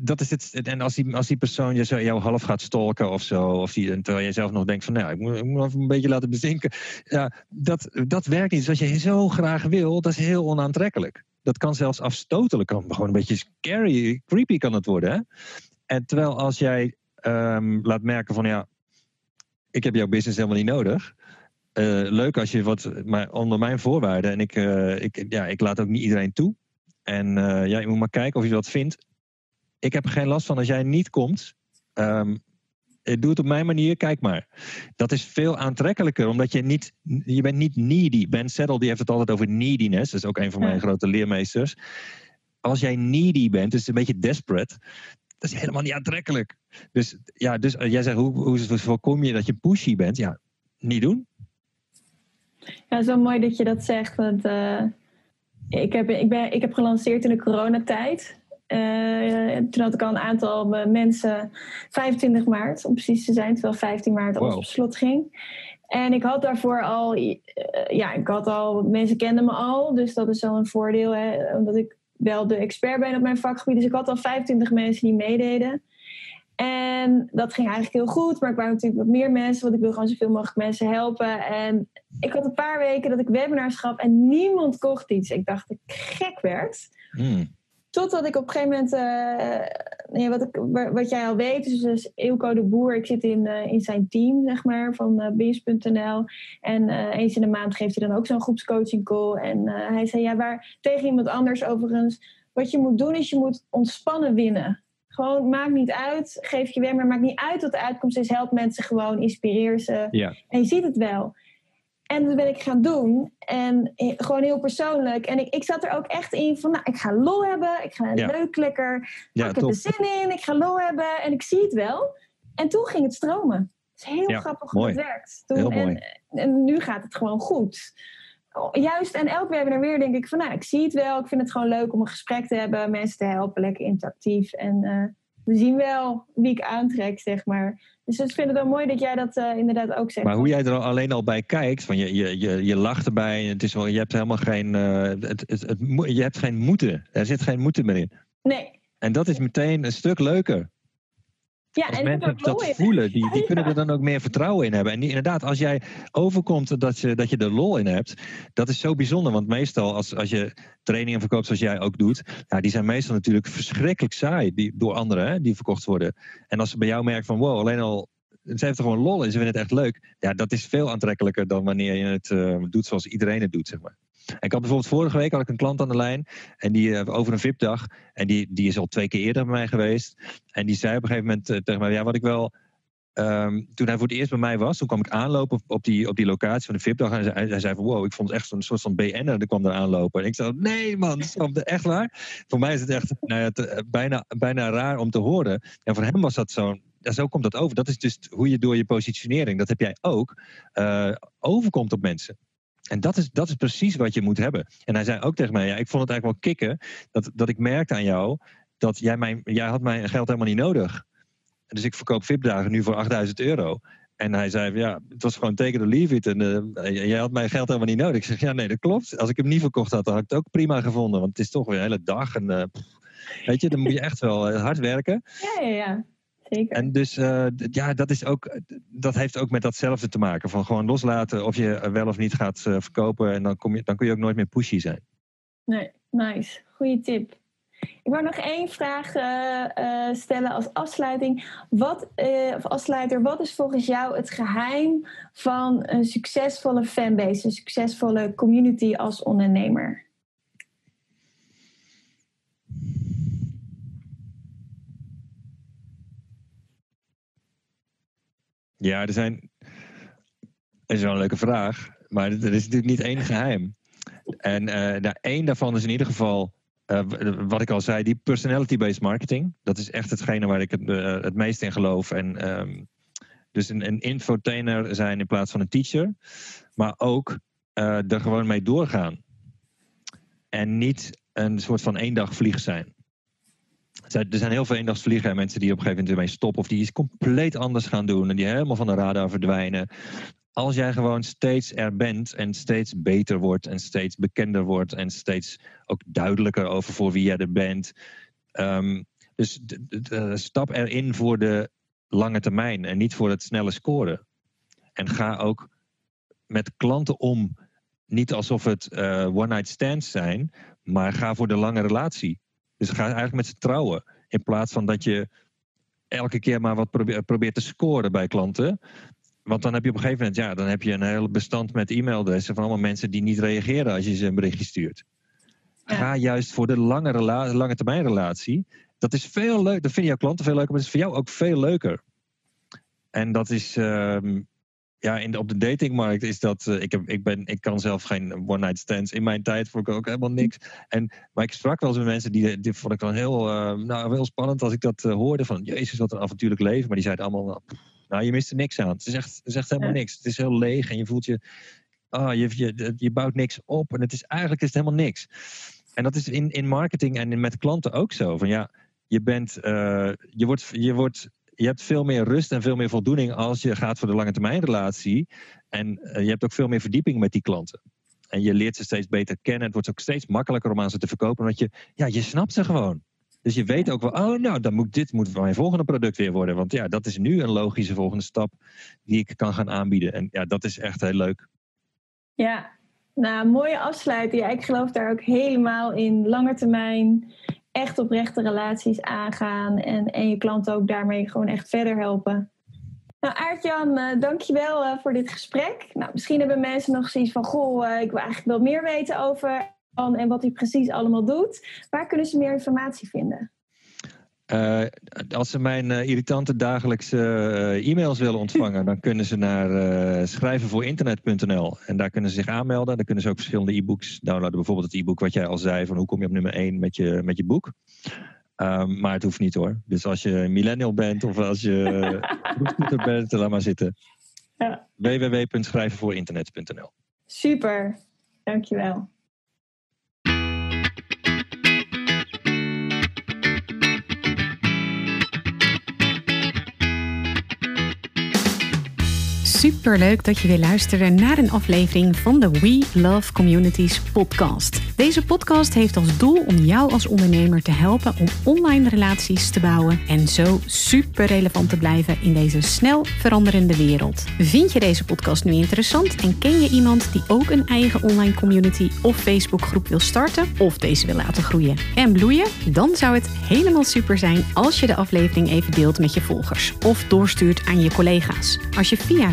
[0.00, 0.60] dat is het.
[0.62, 4.02] En als die, als die persoon je, jou half gaat stalken of zo, of die,
[4.02, 6.30] terwijl je zelf nog denkt van, nou, ik moet, ik moet even een beetje laten
[6.30, 6.70] bezinken.
[7.04, 8.66] Ja, dat, dat werkt niet.
[8.66, 12.84] Dus wat je zo graag wil, dat is heel onaantrekkelijk dat kan zelfs afstotelijk, kan
[12.88, 15.10] gewoon een beetje scary, creepy kan het worden.
[15.10, 15.18] Hè?
[15.86, 18.66] En terwijl als jij um, laat merken van ja,
[19.70, 21.14] ik heb jouw business helemaal niet nodig.
[21.72, 24.30] Leuk als je wat, maar onder mijn voorwaarden.
[24.30, 24.54] En ik,
[25.02, 26.54] ik, ja, ik laat ook niet iedereen toe.
[27.02, 27.34] En
[27.68, 29.06] ja, je moet maar kijken of je wat vindt.
[29.78, 31.54] Ik heb er geen last van als jij niet komt.
[31.94, 32.42] Um,
[33.02, 34.48] doe het op mijn manier, kijk maar.
[34.96, 36.92] Dat is veel aantrekkelijker, omdat je niet,
[37.24, 38.28] je bent niet needy.
[38.28, 40.10] Ben Settle die heeft het altijd over neediness.
[40.10, 41.76] Dat is ook een van mijn grote leermeesters.
[42.60, 44.78] Als jij needy bent, dus een beetje desperate,
[45.38, 46.56] dat is helemaal niet aantrekkelijk.
[46.92, 50.16] Dus, ja, dus jij zegt, hoe, hoe voorkom je dat je pushy bent?
[50.16, 50.38] Ja,
[50.78, 51.26] niet doen.
[52.88, 54.14] Ja, zo mooi dat je dat zegt.
[54.14, 54.82] Want uh,
[55.68, 58.40] ik, heb, ik, ben, ik heb gelanceerd in de coronatijd.
[58.68, 61.52] Uh, toen had ik al een aantal mensen,
[61.90, 65.46] 25 maart om precies te zijn, terwijl 15 maart alles op slot ging.
[65.86, 67.34] En ik had daarvoor al, uh,
[67.86, 71.56] ja, ik had al, mensen kenden me al, dus dat is al een voordeel, hè,
[71.56, 73.76] omdat ik wel de expert ben op mijn vakgebied.
[73.76, 75.82] Dus ik had al 25 mensen die meededen.
[76.60, 79.80] En dat ging eigenlijk heel goed, maar ik wou natuurlijk wat meer mensen, want ik
[79.80, 81.46] wil gewoon zoveel mogelijk mensen helpen.
[81.46, 81.90] En
[82.20, 85.30] ik had een paar weken dat ik webinars gaf en niemand kocht iets.
[85.30, 86.88] Ik dacht dat ik gek werd.
[87.10, 87.56] Hmm.
[87.90, 88.92] Totdat ik op een gegeven moment,
[90.12, 90.56] uh, wat, ik,
[90.92, 94.08] wat jij al weet, dus, dus Eelco de Boer, ik zit in, uh, in zijn
[94.08, 96.24] team, zeg maar, van uh, Beers.nl.
[96.60, 99.34] En eens in de maand geeft hij dan ook zo'n groepscoaching call.
[99.34, 103.38] En hij zei, ja, waar, tegen iemand anders overigens, wat je moet doen is je
[103.38, 104.82] moet ontspannen winnen.
[105.18, 108.28] Gewoon, maakt niet uit, geef je weer, maar maakt niet uit wat de uitkomst is.
[108.28, 110.08] Help mensen gewoon, inspireer ze.
[110.10, 110.34] Ja.
[110.48, 111.34] En je ziet het wel.
[112.02, 113.32] En dat ben ik gaan doen.
[113.38, 115.26] En gewoon heel persoonlijk.
[115.26, 117.84] En ik, ik zat er ook echt in van, nou, ik ga lol hebben.
[117.84, 119.08] Ik ga leuk, lekker.
[119.32, 120.30] Ja, ik heb er zin in.
[120.30, 121.22] Ik ga lol hebben.
[121.22, 122.16] En ik zie het wel.
[122.54, 123.72] En toen ging het stromen.
[123.92, 125.42] Het is heel grappig hoe het werkt.
[125.46, 127.92] Toen, heel en, en, nu gaat het gewoon goed.
[128.72, 131.20] Juist, en elk webinar weer denk ik van, nou, ik zie het wel.
[131.20, 132.90] Ik vind het gewoon leuk om een gesprek te hebben.
[132.90, 134.52] Mensen te helpen, lekker interactief.
[134.52, 135.04] En uh,
[135.44, 137.80] we zien wel wie ik aantrek, zeg maar.
[138.04, 140.26] Dus ik vind het wel mooi dat jij dat uh, inderdaad ook zegt.
[140.26, 143.44] Maar hoe jij er alleen al bij kijkt, van je, je, je, je lacht erbij.
[143.44, 147.06] Het is wel, je hebt helemaal geen, uh, het, het, het, je hebt geen moeten.
[147.12, 148.12] Er zit geen moeten meer in.
[148.42, 148.70] Nee.
[148.98, 150.70] En dat is meteen een stuk leuker.
[151.78, 154.72] Ja, als en mensen dat voelen, die, die kunnen er dan ook meer vertrouwen in
[154.72, 154.92] hebben.
[154.92, 158.14] En die, inderdaad, als jij overkomt dat je, dat je er lol in hebt,
[158.52, 159.32] dat is zo bijzonder.
[159.32, 163.14] Want meestal, als, als je trainingen verkoopt zoals jij ook doet, ja, die zijn meestal
[163.14, 166.14] natuurlijk verschrikkelijk saai die, door anderen hè, die verkocht worden.
[166.46, 168.08] En als ze bij jou merken van wow, alleen al
[168.56, 170.16] ze heeft er gewoon lol in, ze vinden het echt leuk.
[170.18, 173.68] Ja, dat is veel aantrekkelijker dan wanneer je het uh, doet zoals iedereen het doet,
[173.68, 173.96] zeg maar.
[174.40, 176.26] Ik had bijvoorbeeld vorige week had ik een klant aan de lijn
[176.56, 179.52] en die uh, over een VIP-dag en die, die is al twee keer eerder bij
[179.52, 180.14] mij geweest
[180.50, 182.52] en die zei op een gegeven moment uh, tegen mij, ja, wat ik wel
[183.18, 186.08] Um, toen hij voor het eerst bij mij was, toen kwam ik aanlopen op, die,
[186.08, 187.10] op die locatie van de VIP-dag.
[187.10, 189.40] En hij, zei van, wow, ik vond het echt een soort van BN'er.
[189.40, 190.20] Er kwam er aanlopen.
[190.20, 191.20] En ik zei, nee man,
[191.52, 192.42] echt waar?
[192.46, 195.62] Voor mij is het echt nou ja, te, bijna, bijna raar om te horen.
[195.82, 197.74] En voor hem was dat zo'n ja, zo komt dat over.
[197.74, 200.42] Dat is dus hoe je door je positionering, dat heb jij ook,
[201.38, 202.38] overkomt op mensen.
[202.88, 204.66] En dat is, dat is precies wat je moet hebben.
[204.84, 206.78] En hij zei ook tegen mij, ja, ik vond het eigenlijk wel kicken
[207.10, 208.38] dat, dat ik merkte aan jou
[208.78, 211.04] dat jij, mijn, jij had mijn geld helemaal niet nodig.
[211.66, 213.78] Dus ik verkoop VIP-dagen nu voor 8000 euro.
[214.16, 216.26] En hij zei, ja, het was gewoon it or leave it.
[216.26, 218.16] En uh, jij had mijn geld helemaal niet nodig.
[218.16, 219.18] Ik zeg, ja, nee, dat klopt.
[219.18, 221.20] Als ik hem niet verkocht had, dan had ik het ook prima gevonden.
[221.20, 222.34] Want het is toch weer een hele dag.
[222.34, 222.62] En, uh,
[223.46, 225.22] weet je, dan moet je echt wel hard werken.
[225.40, 226.04] Ja, ja, ja.
[226.48, 226.76] Zeker.
[226.76, 230.50] En dus uh, ja, dat, is ook, dat heeft ook met datzelfde te maken.
[230.50, 233.32] Van gewoon loslaten of je wel of niet gaat uh, verkopen.
[233.32, 235.00] En dan, kom je, dan kun je ook nooit meer pushy zijn.
[235.64, 236.60] Nee, nice.
[236.74, 237.36] Goeie tip.
[237.80, 241.64] Ik wou nog één vraag uh, stellen als afsluiting.
[241.70, 242.08] Wat,
[242.56, 248.94] of afsluiter, wat is volgens jou het geheim van een succesvolle fanbase, een succesvolle community
[248.94, 250.07] als ondernemer?
[258.78, 259.50] Ja, er zijn.
[260.86, 261.88] Dat is wel een leuke vraag.
[262.08, 263.76] Maar er is natuurlijk niet één geheim.
[264.36, 266.56] En uh, één daarvan is in ieder geval.
[266.86, 267.02] Uh,
[267.38, 269.54] wat ik al zei, die personality-based marketing.
[269.62, 272.10] Dat is echt hetgene waar ik het, uh, het meest in geloof.
[272.10, 272.88] En, um,
[273.50, 276.14] dus een, een infotainer zijn in plaats van een teacher.
[276.74, 277.38] Maar ook
[277.72, 279.22] er gewoon mee doorgaan.
[280.48, 282.94] En niet een soort van vlieg zijn.
[284.14, 286.62] Er zijn heel veel eendagsvliegen en mensen die op een gegeven moment ermee stoppen.
[286.62, 288.30] Of die iets compleet anders gaan doen.
[288.30, 289.88] En die helemaal van de radar verdwijnen.
[290.52, 293.66] Als jij gewoon steeds er bent en steeds beter wordt.
[293.66, 294.92] En steeds bekender wordt.
[294.92, 297.92] En steeds ook duidelijker over voor wie jij er bent.
[298.52, 299.60] Um, dus
[300.34, 301.70] stap erin voor de
[302.08, 302.84] lange termijn.
[302.84, 304.26] En niet voor het snelle scoren.
[304.92, 305.68] En ga ook
[306.46, 307.56] met klanten om.
[308.06, 310.52] Niet alsof het uh, one-night stands zijn.
[310.82, 312.40] Maar ga voor de lange relatie.
[312.78, 314.04] Dus ga eigenlijk met ze trouwen.
[314.28, 315.28] In plaats van dat je
[316.08, 316.90] elke keer maar wat
[317.24, 318.80] probeert te scoren bij klanten.
[319.42, 321.72] want dan heb je op een gegeven moment, ja, dan heb je een hele bestand
[321.72, 325.04] met e-mailadressen van allemaal mensen die niet reageren als je ze een berichtje stuurt.
[325.84, 327.22] Ga juist voor de lange,
[327.54, 328.66] lange termijn relatie.
[328.98, 329.82] Dat is veel leuk.
[329.82, 332.02] Dat vinden jouw klanten veel leuker, maar het is voor jou ook veel leuker.
[333.10, 334.40] En dat is, ehm,
[334.98, 336.66] ja, in op de datingmarkt is dat.
[336.68, 339.12] Uh, ik, heb, ik, ben, ik kan zelf geen one-night stands.
[339.12, 340.56] In mijn tijd vond ik ook helemaal niks.
[340.88, 343.84] En, maar ik sprak wel eens met mensen die, die vond ik dan heel, uh,
[343.84, 345.44] nou, heel spannend als ik dat uh, hoorde.
[345.44, 346.86] Van Jezus, wat een avontuurlijk leven.
[346.86, 347.46] Maar die zeiden allemaal.
[347.46, 347.60] Nou,
[348.08, 348.88] nou, je mist er niks aan.
[348.88, 350.16] Het is echt, het is echt helemaal niks.
[350.16, 351.40] Het is heel leeg en je voelt je.
[352.10, 353.92] Oh, je, je, je bouwt niks op.
[353.92, 355.28] En het is eigenlijk is het helemaal niks.
[355.94, 358.38] En dat is in, in marketing en met klanten ook zo.
[358.38, 358.70] Van ja,
[359.06, 359.58] je bent.
[360.30, 360.68] je wordt.
[360.72, 361.28] Je wordt
[361.58, 364.32] je hebt veel meer rust en veel meer voldoening als je gaat voor de lange
[364.32, 365.28] termijn relatie.
[365.68, 367.80] En uh, je hebt ook veel meer verdieping met die klanten.
[368.28, 369.62] En je leert ze steeds beter kennen.
[369.62, 371.44] Het wordt ook steeds makkelijker om aan ze te verkopen.
[371.44, 373.02] Omdat je, ja, je snapt ze gewoon.
[373.42, 376.32] Dus je weet ook wel, oh nou, dan moet, dit moet mijn volgende product weer
[376.32, 376.56] worden.
[376.56, 378.52] Want ja, dat is nu een logische volgende stap
[379.04, 380.12] die ik kan gaan aanbieden.
[380.12, 381.48] En ja, dat is echt heel leuk.
[382.34, 382.70] Ja,
[383.14, 384.42] nou, mooie afsluiting.
[384.42, 386.28] Ja, ik geloof daar ook helemaal in.
[386.28, 387.32] Lange termijn
[387.78, 392.50] echt oprechte relaties aangaan en, en je klanten ook daarmee gewoon echt verder helpen.
[393.20, 395.90] Nou, Aartjan, uh, dankjewel uh, voor dit gesprek.
[395.92, 399.18] Nou, misschien hebben mensen nog zoiets van, goh, uh, ik wil eigenlijk wel meer weten
[399.18, 401.86] over en wat hij precies allemaal doet.
[401.90, 403.52] Waar kunnen ze meer informatie vinden?
[404.52, 404.84] Uh,
[405.28, 411.76] als ze mijn uh, irritante dagelijkse uh, e-mails willen ontvangen, dan kunnen ze naar schrijvenvoorinternet.nl
[411.86, 412.96] en daar kunnen ze zich aanmelden.
[412.96, 414.56] Dan kunnen ze ook verschillende e-books downloaden.
[414.56, 416.96] Bijvoorbeeld het e-book wat jij al zei van hoe kom je op nummer 1 met
[416.96, 417.72] je, met je boek.
[418.56, 419.80] Um, maar het hoeft niet hoor.
[419.86, 422.18] Dus als je millennial bent of als je
[422.56, 423.94] proeftoeter bent, laat maar zitten.
[424.56, 424.86] Ja.
[424.94, 426.90] www.schrijvenvoorinternet.nl
[427.26, 427.98] Super,
[428.44, 429.08] dankjewel.
[439.58, 444.80] Super leuk dat je weer luisterde naar een aflevering van de We Love Communities podcast.
[444.96, 449.60] Deze podcast heeft als doel om jou als ondernemer te helpen om online relaties te
[449.60, 454.24] bouwen en zo super relevant te blijven in deze snel veranderende wereld.
[454.38, 458.34] Vind je deze podcast nu interessant en ken je iemand die ook een eigen online
[458.34, 462.46] community of Facebookgroep wil starten of deze wil laten groeien en bloeien?
[462.66, 466.74] Dan zou het helemaal super zijn als je de aflevering even deelt met je volgers
[466.86, 468.58] of doorstuurt aan je collega's.
[468.76, 469.32] Als je via